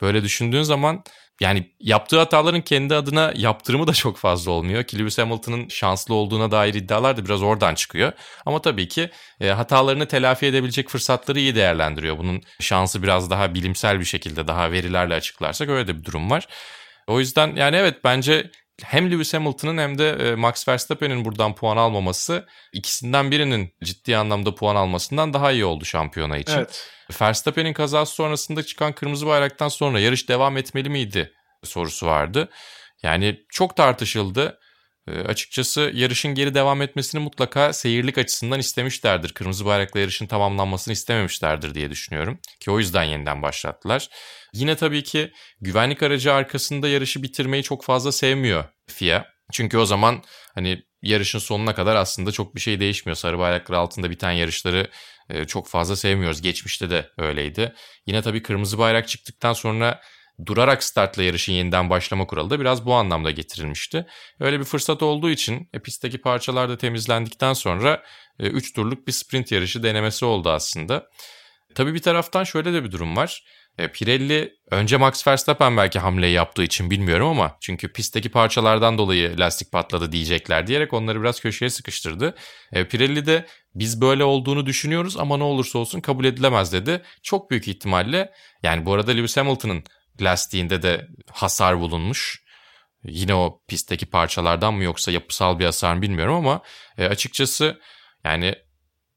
[0.00, 1.04] Böyle düşündüğün zaman
[1.40, 6.50] yani yaptığı hataların kendi adına yaptırımı da çok fazla olmuyor ki Lewis Hamilton'ın şanslı olduğuna
[6.50, 8.12] dair iddialar da biraz oradan çıkıyor.
[8.46, 12.18] Ama tabii ki e, hatalarını telafi edebilecek fırsatları iyi değerlendiriyor.
[12.18, 16.48] Bunun şansı biraz daha bilimsel bir şekilde daha verilerle açıklarsak öyle de bir durum var.
[17.06, 18.50] O yüzden yani evet bence
[18.84, 24.54] hem Lewis Hamilton'ın hem de e, Max Verstappen'in buradan puan almaması ikisinden birinin ciddi anlamda
[24.54, 26.58] puan almasından daha iyi oldu şampiyona için.
[26.58, 26.90] Evet.
[27.20, 31.32] Verstappen'in kazası sonrasında çıkan kırmızı bayraktan sonra yarış devam etmeli miydi
[31.64, 32.48] sorusu vardı.
[33.02, 34.58] Yani çok tartışıldı.
[35.08, 39.32] E, açıkçası yarışın geri devam etmesini mutlaka seyirlik açısından istemişlerdir.
[39.32, 42.38] Kırmızı bayrakla yarışın tamamlanmasını istememişlerdir diye düşünüyorum.
[42.60, 44.08] Ki o yüzden yeniden başlattılar.
[44.54, 49.26] Yine tabii ki güvenlik aracı arkasında yarışı bitirmeyi çok fazla sevmiyor FIA.
[49.52, 50.22] Çünkü o zaman
[50.54, 53.16] hani yarışın sonuna kadar aslında çok bir şey değişmiyor.
[53.16, 54.90] Sarı bayraklar altında biten yarışları
[55.30, 56.42] e, çok fazla sevmiyoruz.
[56.42, 57.74] Geçmişte de öyleydi.
[58.06, 60.00] Yine tabii kırmızı bayrak çıktıktan sonra
[60.46, 64.06] durarak startla yarışın yeniden başlama kuralı da biraz bu anlamda getirilmişti.
[64.40, 68.02] Öyle bir fırsat olduğu için e, pistteki parçalar da temizlendikten sonra
[68.38, 71.06] 3 e, turluk bir sprint yarışı denemesi oldu aslında.
[71.74, 73.44] Tabii bir taraftan şöyle de bir durum var.
[73.78, 79.38] E, Pirelli önce Max Verstappen belki hamleyi yaptığı için bilmiyorum ama çünkü pistteki parçalardan dolayı
[79.38, 82.34] lastik patladı diyecekler diyerek onları biraz köşeye sıkıştırdı.
[82.72, 87.02] E, Pirelli de biz böyle olduğunu düşünüyoruz ama ne olursa olsun kabul edilemez dedi.
[87.22, 89.84] Çok büyük ihtimalle yani bu arada Lewis Hamilton'ın
[90.20, 92.42] lastiğinde de hasar bulunmuş.
[93.04, 96.62] Yine o pistteki parçalardan mı yoksa yapısal bir hasar mı bilmiyorum ama
[96.98, 97.80] e, açıkçası
[98.24, 98.54] yani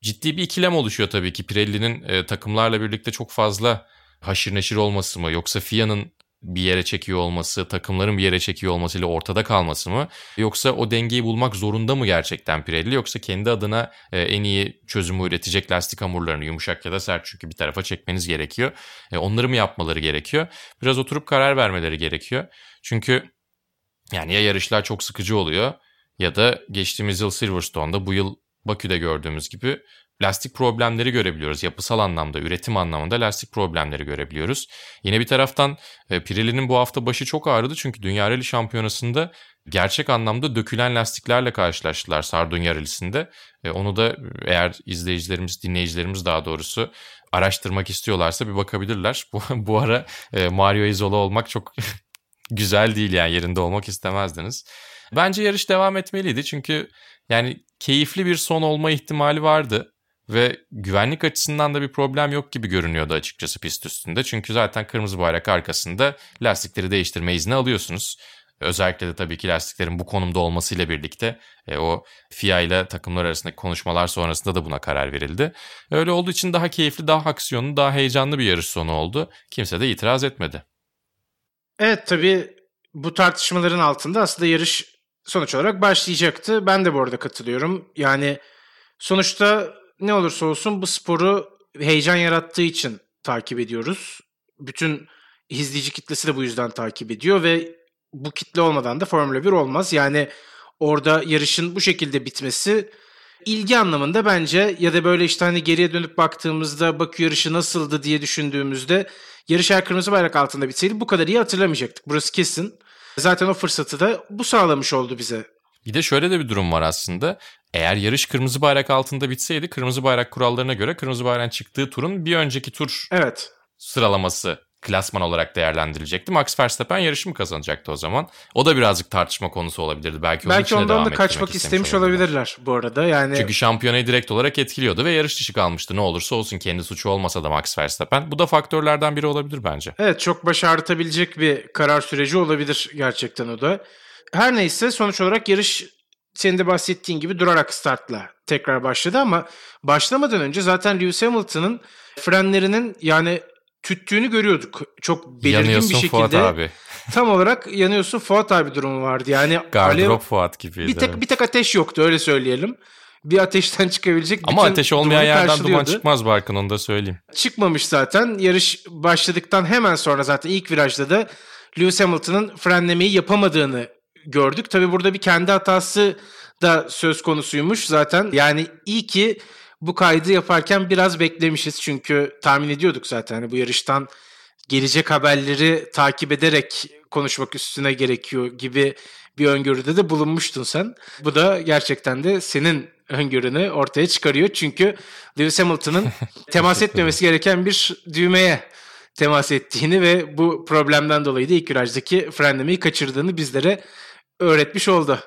[0.02, 1.44] ciddi bir ikilem oluşuyor tabii ki.
[1.44, 3.88] Pirelli'nin e, takımlarla birlikte çok fazla
[4.20, 6.12] haşır neşir olması mı yoksa FIA'nın
[6.44, 10.08] bir yere çekiyor olması, takımların bir yere çekiyor olmasıyla ortada kalması mı?
[10.38, 12.96] Yoksa o dengeyi bulmak zorunda mı gerçekten Pirelli?
[12.96, 17.50] Yoksa kendi adına e, en iyi çözümü üretecek lastik hamurlarını yumuşak ya da sert çünkü
[17.50, 18.72] bir tarafa çekmeniz gerekiyor.
[19.12, 20.48] E, onları mı yapmaları gerekiyor?
[20.82, 22.48] Biraz oturup karar vermeleri gerekiyor.
[22.84, 23.24] Çünkü
[24.12, 25.74] yani ya yarışlar çok sıkıcı oluyor
[26.20, 29.80] ya da geçtiğimiz yıl Silverstone'da bu yıl Bakü'de gördüğümüz gibi
[30.22, 31.64] lastik problemleri görebiliyoruz.
[31.64, 34.68] Yapısal anlamda, üretim anlamında lastik problemleri görebiliyoruz.
[35.04, 35.78] Yine bir taraftan
[36.10, 39.32] e, Pirelli'nin bu hafta başı çok ağrıdı çünkü Dünya Rally Şampiyonası'nda
[39.70, 43.30] gerçek anlamda dökülen lastiklerle karşılaştılar Sardunya Rally'sinde.
[43.64, 46.92] E, onu da eğer izleyicilerimiz, dinleyicilerimiz daha doğrusu
[47.32, 49.26] araştırmak istiyorlarsa bir bakabilirler.
[49.34, 51.74] Bu, bu ara e, Mario Isola olmak çok
[52.52, 54.66] güzel değil yani yerinde olmak istemezdiniz.
[55.16, 56.90] Bence yarış devam etmeliydi çünkü
[57.30, 59.93] yani keyifli bir son olma ihtimali vardı.
[60.30, 64.24] Ve güvenlik açısından da bir problem yok gibi görünüyordu açıkçası pist üstünde.
[64.24, 68.18] Çünkü zaten kırmızı bayrak arkasında lastikleri değiştirme izni alıyorsunuz.
[68.60, 73.56] Özellikle de tabii ki lastiklerin bu konumda olmasıyla birlikte e, o FIA ile takımlar arasındaki
[73.56, 75.54] konuşmalar sonrasında da buna karar verildi.
[75.92, 79.30] Öyle olduğu için daha keyifli, daha aksiyonlu, daha heyecanlı bir yarış sonu oldu.
[79.52, 80.64] Kimse de itiraz etmedi.
[81.80, 82.56] Evet tabii
[82.94, 84.86] bu tartışmaların altında aslında yarış
[85.24, 86.66] sonuç olarak başlayacaktı.
[86.66, 87.90] Ben de bu arada katılıyorum.
[87.96, 88.38] Yani
[89.00, 94.20] sonuçta ne olursa olsun bu sporu heyecan yarattığı için takip ediyoruz.
[94.60, 95.08] Bütün
[95.50, 97.76] izleyici kitlesi de bu yüzden takip ediyor ve
[98.14, 99.94] bu kitle olmadan da Formula 1 olmaz.
[99.94, 100.30] Yani
[100.80, 102.90] orada yarışın bu şekilde bitmesi
[103.46, 108.22] ilgi anlamında bence ya da böyle işte hani geriye dönüp baktığımızda Bakü yarışı nasıldı diye
[108.22, 109.10] düşündüğümüzde
[109.48, 112.08] yarış her kırmızı bayrak altında bitseydi bu kadar iyi hatırlamayacaktık.
[112.08, 112.74] Burası kesin.
[113.18, 115.48] Zaten o fırsatı da bu sağlamış oldu bize.
[115.86, 117.38] Bir de şöyle de bir durum var aslında.
[117.74, 122.36] Eğer yarış kırmızı bayrak altında bitseydi kırmızı bayrak kurallarına göre kırmızı bayrağın çıktığı turun bir
[122.36, 123.52] önceki tur evet.
[123.78, 126.32] sıralaması klasman olarak değerlendirilecekti.
[126.32, 128.28] Max Verstappen yarışı mı kazanacaktı o zaman?
[128.56, 130.22] O da birazcık tartışma konusu olabilirdi.
[130.22, 133.04] Belki, Belki ondan da kaçmak istemiş olabilirler bu arada.
[133.04, 135.96] Yani Çünkü şampiyonayı direkt olarak etkiliyordu ve yarış dışı kalmıştı.
[135.96, 138.32] Ne olursa olsun kendi suçu olmasa da Max Verstappen.
[138.32, 139.94] Bu da faktörlerden biri olabilir bence.
[140.00, 143.80] Evet çok baş ağrıtabilecek bir karar süreci olabilir gerçekten o da.
[144.34, 145.86] Her neyse sonuç olarak yarış
[146.34, 149.46] senin de bahsettiğin gibi durarak startla tekrar başladı ama
[149.84, 151.82] başlamadan önce zaten Lewis Hamilton'ın
[152.20, 153.42] frenlerinin yani
[153.84, 154.82] tüttüğünü görüyorduk.
[155.02, 156.10] Çok belirgin yanıyorsun bir şekilde.
[156.10, 156.70] Fuat abi.
[157.14, 159.32] tam olarak yanıyorsun Fuat abi durumu vardı.
[159.32, 160.88] Yani Gardırop Fuat gibiydi.
[160.88, 162.78] Bir tek, bir tek ateş yoktu öyle söyleyelim.
[163.26, 167.20] Bir ateşten çıkabilecek Ama ateş olmayan yerden duman çıkmaz Barkın onu da söyleyeyim.
[167.36, 168.38] Çıkmamış zaten.
[168.38, 171.28] Yarış başladıktan hemen sonra zaten ilk virajda da
[171.80, 173.88] Lewis Hamilton'ın frenlemeyi yapamadığını
[174.26, 174.70] gördük.
[174.70, 176.18] Tabi burada bir kendi hatası
[176.62, 178.30] da söz konusuymuş zaten.
[178.34, 179.40] Yani iyi ki
[179.82, 181.82] bu kaydı yaparken biraz beklemişiz.
[181.82, 184.08] Çünkü tahmin ediyorduk zaten hani bu yarıştan
[184.70, 188.96] gelecek haberleri takip ederek konuşmak üstüne gerekiyor gibi
[189.38, 190.96] bir öngörüde de bulunmuştun sen.
[191.24, 194.50] Bu da gerçekten de senin öngörünü ortaya çıkarıyor.
[194.54, 194.96] Çünkü
[195.40, 196.08] Lewis Hamilton'ın
[196.52, 198.64] temas etmemesi gereken bir düğmeye
[199.16, 203.84] temas ettiğini ve bu problemden dolayı da ilk virajdaki frenlemeyi kaçırdığını bizlere
[204.44, 205.20] öğretmiş oldu.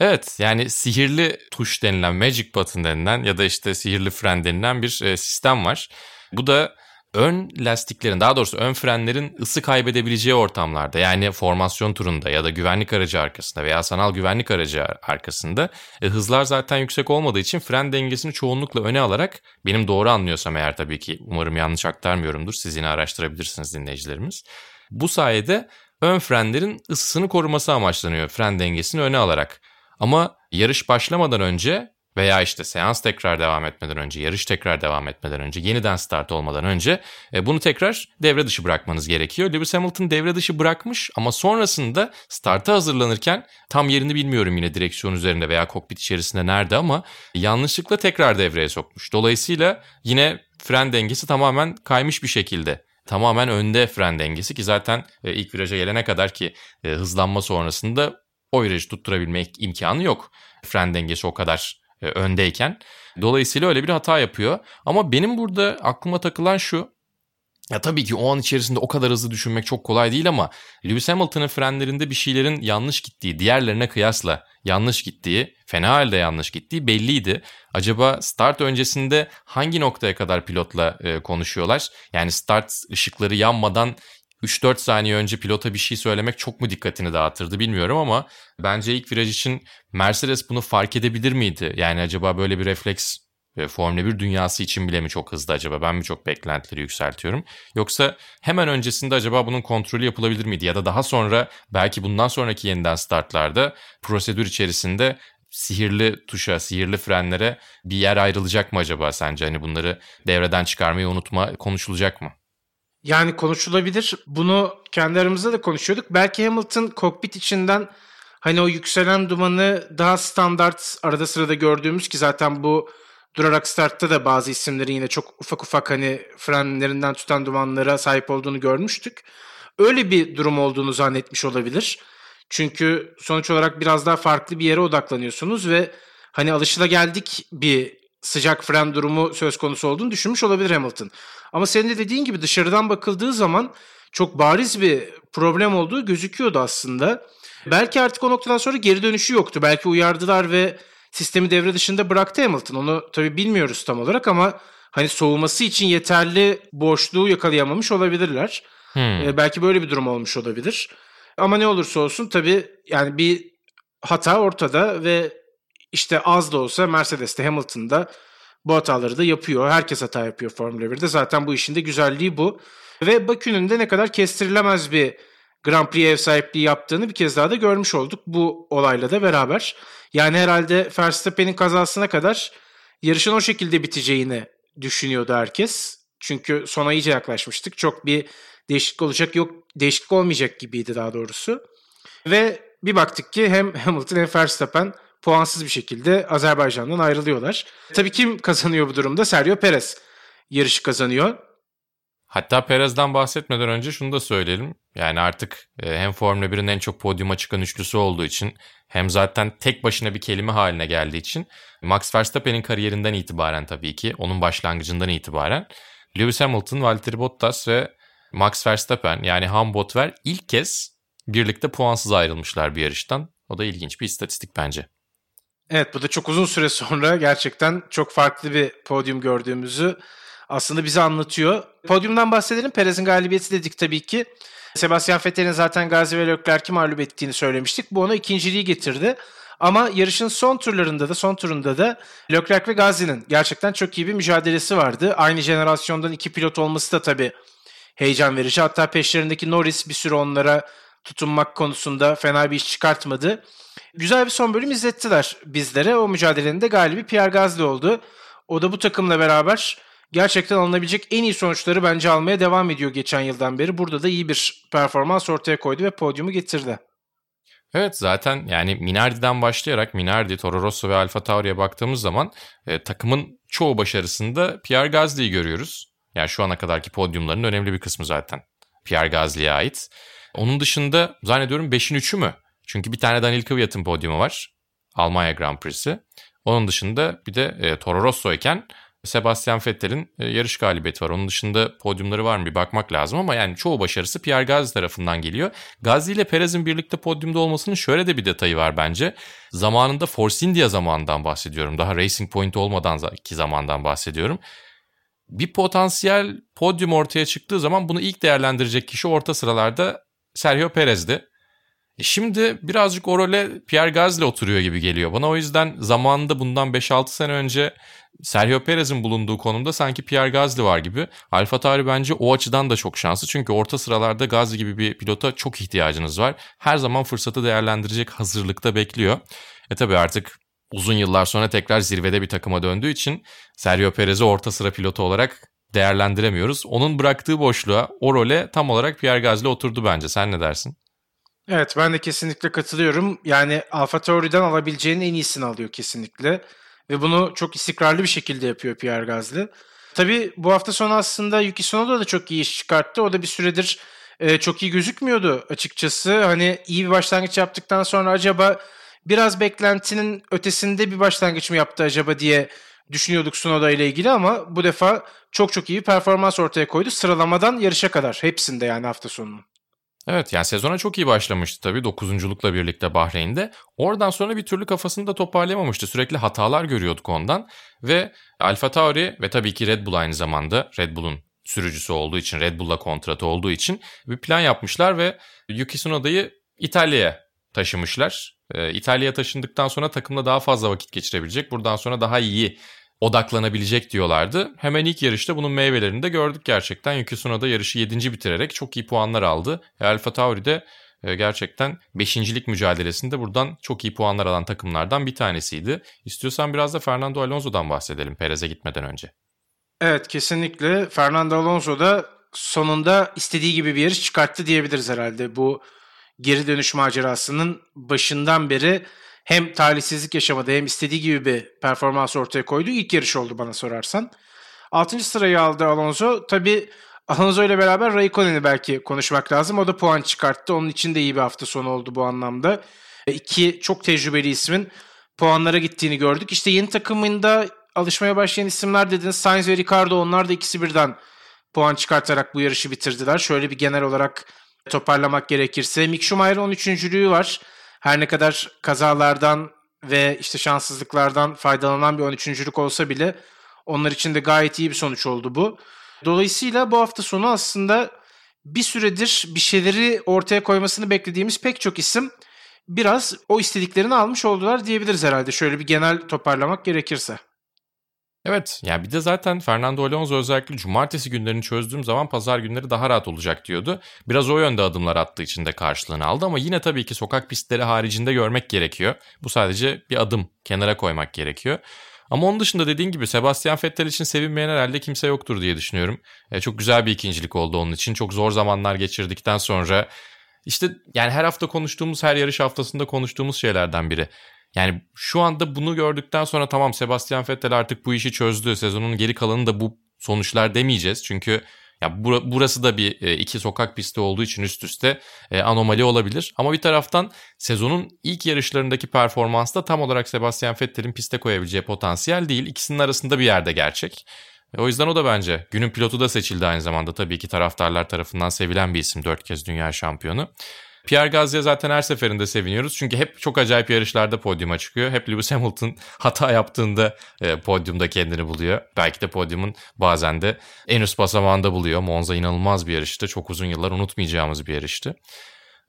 [0.00, 5.02] Evet yani sihirli tuş denilen magic button denilen ya da işte sihirli fren denilen bir
[5.04, 5.88] e, sistem var.
[6.32, 6.74] Bu da
[7.14, 12.92] ön lastiklerin daha doğrusu ön frenlerin ısı kaybedebileceği ortamlarda yani formasyon turunda ya da güvenlik
[12.92, 15.68] aracı arkasında veya sanal güvenlik aracı arkasında
[16.02, 20.76] e, hızlar zaten yüksek olmadığı için fren dengesini çoğunlukla öne alarak benim doğru anlıyorsam eğer
[20.76, 24.44] tabii ki umarım yanlış aktarmıyorumdur siz yine araştırabilirsiniz dinleyicilerimiz.
[24.90, 25.68] Bu sayede
[26.00, 29.60] ön frenlerin ısısını koruması amaçlanıyor fren dengesini öne alarak.
[30.00, 35.40] Ama yarış başlamadan önce veya işte seans tekrar devam etmeden önce, yarış tekrar devam etmeden
[35.40, 37.00] önce, yeniden start olmadan önce
[37.34, 39.52] e, bunu tekrar devre dışı bırakmanız gerekiyor.
[39.52, 45.48] Lewis Hamilton devre dışı bırakmış ama sonrasında starta hazırlanırken tam yerini bilmiyorum yine direksiyon üzerinde
[45.48, 47.02] veya kokpit içerisinde nerede ama
[47.34, 49.12] yanlışlıkla tekrar devreye sokmuş.
[49.12, 55.34] Dolayısıyla yine fren dengesi tamamen kaymış bir şekilde tamamen önde fren dengesi ki zaten e,
[55.34, 58.14] ilk viraja gelene kadar ki e, hızlanma sonrasında
[58.52, 60.30] o virajı tutturabilmek imkanı yok.
[60.64, 62.78] Fren dengesi o kadar e, öndeyken.
[63.20, 64.58] Dolayısıyla öyle bir hata yapıyor.
[64.86, 66.99] Ama benim burada aklıma takılan şu.
[67.70, 70.50] Ya tabii ki o an içerisinde o kadar hızlı düşünmek çok kolay değil ama
[70.84, 76.86] Lewis Hamilton'ın frenlerinde bir şeylerin yanlış gittiği, diğerlerine kıyasla yanlış gittiği, fena halde yanlış gittiği
[76.86, 77.42] belliydi.
[77.74, 81.88] Acaba start öncesinde hangi noktaya kadar pilotla e, konuşuyorlar?
[82.12, 83.96] Yani start ışıkları yanmadan
[84.42, 88.26] 3-4 saniye önce pilota bir şey söylemek çok mu dikkatini dağıtırdı bilmiyorum ama
[88.62, 91.74] bence ilk viraj için Mercedes bunu fark edebilir miydi?
[91.76, 93.18] Yani acaba böyle bir refleks
[93.68, 95.82] Formula 1 dünyası için bile mi çok hızlı acaba?
[95.82, 97.44] Ben mi çok beklentileri yükseltiyorum?
[97.74, 100.66] Yoksa hemen öncesinde acaba bunun kontrolü yapılabilir miydi?
[100.66, 105.18] Ya da daha sonra belki bundan sonraki yeniden startlarda prosedür içerisinde
[105.50, 109.44] sihirli tuşa, sihirli frenlere bir yer ayrılacak mı acaba sence?
[109.44, 112.32] Hani bunları devreden çıkarmayı unutma konuşulacak mı?
[113.02, 114.14] Yani konuşulabilir.
[114.26, 116.06] Bunu kendi aramızda da konuşuyorduk.
[116.10, 117.88] Belki Hamilton kokpit içinden
[118.40, 122.90] hani o yükselen dumanı daha standart arada sırada gördüğümüz ki zaten bu
[123.36, 128.60] durarak startta da bazı isimlerin yine çok ufak ufak hani frenlerinden tutan dumanlara sahip olduğunu
[128.60, 129.24] görmüştük.
[129.78, 131.98] Öyle bir durum olduğunu zannetmiş olabilir.
[132.50, 135.90] Çünkü sonuç olarak biraz daha farklı bir yere odaklanıyorsunuz ve
[136.32, 141.10] hani alışılageldik bir sıcak fren durumu söz konusu olduğunu düşünmüş olabilir Hamilton.
[141.52, 143.74] Ama senin de dediğin gibi dışarıdan bakıldığı zaman
[144.12, 147.26] çok bariz bir problem olduğu gözüküyordu aslında.
[147.66, 149.62] Belki artık o noktadan sonra geri dönüşü yoktu.
[149.62, 150.78] Belki uyardılar ve
[151.10, 152.74] sistemi devre dışında bıraktı Hamilton.
[152.74, 158.62] Onu tabii bilmiyoruz tam olarak ama hani soğuması için yeterli boşluğu yakalayamamış olabilirler.
[158.92, 159.02] Hmm.
[159.02, 160.88] Ee, belki böyle bir durum olmuş olabilir.
[161.36, 163.44] Ama ne olursa olsun tabii yani bir
[164.02, 165.32] hata ortada ve
[165.92, 168.10] işte az da olsa Mercedes'te Hamilton'da
[168.64, 169.70] bu hataları da yapıyor.
[169.70, 171.08] Herkes hata yapıyor Formula 1'de.
[171.08, 172.60] Zaten bu işin de güzelliği bu.
[173.02, 175.16] Ve Bakü'nün de ne kadar kestirilemez bir
[175.62, 179.76] Grand Prix ev sahipliği yaptığını bir kez daha da görmüş olduk bu olayla da beraber.
[180.12, 182.52] Yani herhalde Verstappen'in kazasına kadar
[183.02, 184.44] yarışın o şekilde biteceğini
[184.80, 186.00] düşünüyordu herkes.
[186.20, 187.78] Çünkü sona iyice yaklaşmıştık.
[187.78, 188.26] Çok bir
[188.70, 191.62] değişiklik olacak yok değişiklik olmayacak gibiydi daha doğrusu.
[192.26, 197.66] Ve bir baktık ki hem Hamilton hem Verstappen puansız bir şekilde Azerbaycan'dan ayrılıyorlar.
[197.94, 199.24] Tabii kim kazanıyor bu durumda?
[199.24, 199.98] Sergio Perez
[200.50, 201.38] yarışı kazanıyor.
[202.30, 204.74] Hatta Perez'den bahsetmeden önce şunu da söyleyelim.
[204.94, 208.54] Yani artık e, hem Formula 1'in en çok podyuma çıkan üçlüsü olduğu için
[208.88, 211.46] hem zaten tek başına bir kelime haline geldiği için
[211.82, 215.66] Max Verstappen'in kariyerinden itibaren tabii ki onun başlangıcından itibaren
[216.18, 217.90] Lewis Hamilton, Valtteri Bottas ve
[218.32, 220.96] Max Verstappen yani Hambotver ilk kez
[221.28, 223.28] birlikte puansız ayrılmışlar bir yarıştan.
[223.48, 224.86] O da ilginç bir istatistik bence.
[225.70, 229.98] Evet bu da çok uzun süre sonra gerçekten çok farklı bir podyum gördüğümüzü
[230.50, 231.62] aslında bize anlatıyor.
[231.86, 232.70] Podyumdan bahsedelim.
[232.70, 234.24] Perez'in galibiyeti dedik tabii ki.
[234.74, 237.90] Sebastian Vettel'in zaten Gazi ve Leclerc'i mağlup ettiğini söylemiştik.
[237.90, 239.16] Bu ona ikinciliği getirdi.
[239.60, 242.00] Ama yarışın son turlarında da son turunda da
[242.32, 245.14] Leclerc ve Gazi'nin gerçekten çok iyi bir mücadelesi vardı.
[245.16, 247.32] Aynı jenerasyondan iki pilot olması da tabii
[247.94, 248.60] heyecan verici.
[248.60, 250.68] Hatta peşlerindeki Norris bir süre onlara
[251.04, 253.44] tutunmak konusunda fena bir iş çıkartmadı.
[253.94, 255.96] Güzel bir son bölüm izlettiler bizlere.
[255.96, 258.00] O mücadelenin de galibi Pierre Gasly oldu.
[258.48, 259.78] O da bu takımla beraber
[260.12, 263.78] gerçekten alınabilecek en iyi sonuçları bence almaya devam ediyor geçen yıldan beri.
[263.78, 266.78] Burada da iyi bir performans ortaya koydu ve podyumu getirdi.
[267.74, 272.32] Evet zaten yani Minardi'den başlayarak Minardi, Toro Rosso ve Alfa Tauri'ye baktığımız zaman
[272.66, 275.92] e, takımın çoğu başarısında Pierre Gasly'yi görüyoruz.
[276.14, 278.42] Yani şu ana kadarki podyumların önemli bir kısmı zaten
[278.84, 279.88] Pierre Gasly'ye ait.
[280.34, 282.34] Onun dışında zannediyorum 5'in 3'ü mü?
[282.66, 284.54] Çünkü bir tane Daniel Kvyat'ın podyumu var.
[284.94, 286.00] Almanya Grand Prix'si.
[286.44, 288.66] Onun dışında bir de e, Toro Rosso iken
[289.04, 291.10] Sebastian Vettel'in e, yarış galibiyeti var.
[291.10, 295.22] Onun dışında podyumları var mı bir bakmak lazım ama yani çoğu başarısı Pierre Gasly tarafından
[295.22, 295.50] geliyor.
[295.82, 299.14] Gasly ile Perez'in birlikte podyumda olmasının şöyle de bir detayı var bence.
[299.52, 301.78] Zamanında Force India zamanından bahsediyorum.
[301.78, 304.38] Daha Racing Point olmadan ki zamandan bahsediyorum.
[305.28, 311.29] Bir potansiyel podyum ortaya çıktığı zaman bunu ilk değerlendirecek kişi orta sıralarda Sergio Perez'di.
[312.00, 315.28] E şimdi birazcık o role Pierre Gasly oturuyor gibi geliyor bana.
[315.28, 317.74] O yüzden zamanında bundan 5-6 sene önce
[318.22, 321.06] Sergio Perez'in bulunduğu konumda sanki Pierre Gasly var gibi.
[321.32, 323.26] Alfa Tauri bence o açıdan da çok şanslı.
[323.26, 326.34] Çünkü orta sıralarda Gasly gibi bir pilota çok ihtiyacınız var.
[326.58, 329.18] Her zaman fırsatı değerlendirecek hazırlıkta bekliyor.
[329.70, 330.38] E tabi artık
[330.72, 333.22] uzun yıllar sonra tekrar zirvede bir takıma döndüğü için
[333.56, 336.66] Sergio Perez'i orta sıra pilotu olarak değerlendiremiyoruz.
[336.66, 340.08] Onun bıraktığı boşluğa, o role tam olarak Pierre Gasly oturdu bence.
[340.08, 340.79] Sen ne dersin?
[341.50, 343.18] Evet ben de kesinlikle katılıyorum.
[343.24, 346.40] Yani Alfa Tauri'den alabileceğinin en iyisini alıyor kesinlikle.
[346.90, 349.48] Ve bunu çok istikrarlı bir şekilde yapıyor Pierre Gasly.
[349.94, 353.02] Tabii bu hafta sonu aslında Yuki Tsunoda da çok iyi iş çıkarttı.
[353.02, 353.78] O da bir süredir
[354.20, 356.24] e, çok iyi gözükmüyordu açıkçası.
[356.24, 358.60] Hani iyi bir başlangıç yaptıktan sonra acaba
[359.06, 362.48] biraz beklentinin ötesinde bir başlangıç mı yaptı acaba diye
[362.92, 366.90] düşünüyorduk Tsunoda ile ilgili ama bu defa çok çok iyi bir performans ortaya koydu.
[366.90, 369.44] Sıralamadan yarışa kadar hepsinde yani hafta sonunun.
[370.08, 373.52] Evet yani sezona çok iyi başlamıştı tabii dokuzunculukla birlikte Bahreyn'de.
[373.76, 375.86] Oradan sonra bir türlü kafasını da toparlayamamıştı.
[375.86, 377.48] Sürekli hatalar görüyorduk ondan.
[377.82, 382.40] Ve Alfa Tauri ve tabii ki Red Bull aynı zamanda Red Bull'un sürücüsü olduğu için,
[382.40, 387.20] Red Bull'la kontratı olduğu için bir plan yapmışlar ve Yuki Tsunoda'yı İtalya'ya
[387.54, 388.36] taşımışlar.
[388.54, 391.50] Ee, İtalya'ya taşındıktan sonra takımda daha fazla vakit geçirebilecek.
[391.50, 392.58] Buradan sonra daha iyi
[393.00, 394.50] odaklanabilecek diyorlardı.
[394.56, 396.92] Hemen ilk yarışta bunun meyvelerini de gördük gerçekten.
[396.92, 398.12] Yuki Tsunoda yarışı 7.
[398.12, 399.62] bitirerek çok iyi puanlar aldı.
[399.80, 400.64] E, Alfa Tauri de
[401.02, 402.16] e, gerçekten 5.
[402.46, 405.82] mücadelesinde buradan çok iyi puanlar alan takımlardan bir tanesiydi.
[406.04, 409.12] İstiyorsan biraz da Fernando Alonso'dan bahsedelim Perez'e gitmeden önce.
[409.80, 415.36] Evet kesinlikle Fernando Alonso da sonunda istediği gibi bir yarış çıkarttı diyebiliriz herhalde.
[415.36, 415.62] Bu
[416.20, 418.86] geri dönüş macerasının başından beri
[419.24, 422.70] hem talihsizlik yaşamadı hem istediği gibi bir performans ortaya koydu.
[422.70, 424.10] İlk yarış oldu bana sorarsan.
[424.72, 426.26] Altıncı sırayı aldı Alonso.
[426.26, 426.70] Tabi
[427.08, 429.58] Alonso ile beraber Raikkonen'i belki konuşmak lazım.
[429.58, 430.54] O da puan çıkarttı.
[430.54, 432.62] Onun için de iyi bir hafta sonu oldu bu anlamda.
[433.06, 434.68] E, iki çok tecrübeli ismin
[435.18, 436.32] puanlara gittiğini gördük.
[436.32, 439.16] İşte yeni takımında alışmaya başlayan isimler dediniz.
[439.16, 440.96] Sainz ve Ricardo onlar da ikisi birden
[441.54, 443.18] puan çıkartarak bu yarışı bitirdiler.
[443.18, 444.24] Şöyle bir genel olarak
[444.70, 445.86] toparlamak gerekirse.
[445.86, 447.40] Mick Schumacher'ın 13.lüğü var
[447.80, 449.50] her ne kadar kazalardan
[449.84, 453.14] ve işte şanssızlıklardan faydalanan bir 13.lük olsa bile
[453.66, 455.58] onlar için de gayet iyi bir sonuç oldu bu.
[456.04, 457.90] Dolayısıyla bu hafta sonu aslında
[458.44, 462.10] bir süredir bir şeyleri ortaya koymasını beklediğimiz pek çok isim
[462.68, 465.32] biraz o istediklerini almış oldular diyebiliriz herhalde.
[465.32, 467.18] Şöyle bir genel toparlamak gerekirse.
[468.24, 472.90] Evet yani bir de zaten Fernando Alonso özellikle cumartesi günlerini çözdüğüm zaman pazar günleri daha
[472.90, 473.80] rahat olacak diyordu.
[474.08, 477.62] Biraz o yönde adımlar attığı için de karşılığını aldı ama yine tabii ki sokak pistleri
[477.62, 478.94] haricinde görmek gerekiyor.
[479.22, 481.58] Bu sadece bir adım kenara koymak gerekiyor.
[482.10, 486.00] Ama onun dışında dediğin gibi Sebastian Vettel için sevinmeyen herhalde kimse yoktur diye düşünüyorum.
[486.30, 487.94] E, çok güzel bir ikincilik oldu onun için.
[487.94, 489.88] Çok zor zamanlar geçirdikten sonra
[490.46, 494.08] işte yani her hafta konuştuğumuz, her yarış haftasında konuştuğumuz şeylerden biri.
[494.54, 498.56] Yani şu anda bunu gördükten sonra tamam Sebastian Vettel artık bu işi çözdü.
[498.56, 501.04] Sezonun geri kalanı da bu sonuçlar demeyeceğiz.
[501.04, 501.44] Çünkü
[501.82, 506.34] ya burası da bir e, iki sokak pisti olduğu için üst üste e, anomali olabilir.
[506.36, 512.28] Ama bir taraftan sezonun ilk yarışlarındaki performans da tam olarak Sebastian Vettel'in piste koyabileceği potansiyel
[512.28, 512.46] değil.
[512.46, 514.06] İkisinin arasında bir yerde gerçek.
[514.58, 516.94] O yüzden o da bence günün pilotu da seçildi aynı zamanda.
[516.94, 519.04] Tabii ki taraftarlar tarafından sevilen bir isim.
[519.04, 520.28] Dört kez dünya şampiyonu.
[520.90, 522.76] Pierre Gasly'e zaten her seferinde seviniyoruz.
[522.76, 524.90] Çünkü hep çok acayip yarışlarda podyuma çıkıyor.
[524.90, 528.60] Hep Lewis Hamilton hata yaptığında e, podyumda kendini buluyor.
[528.76, 531.80] Belki de podyumun bazen de en üst basamağında buluyor.
[531.80, 533.08] Monza inanılmaz bir yarıştı.
[533.08, 534.94] Çok uzun yıllar unutmayacağımız bir yarıştı.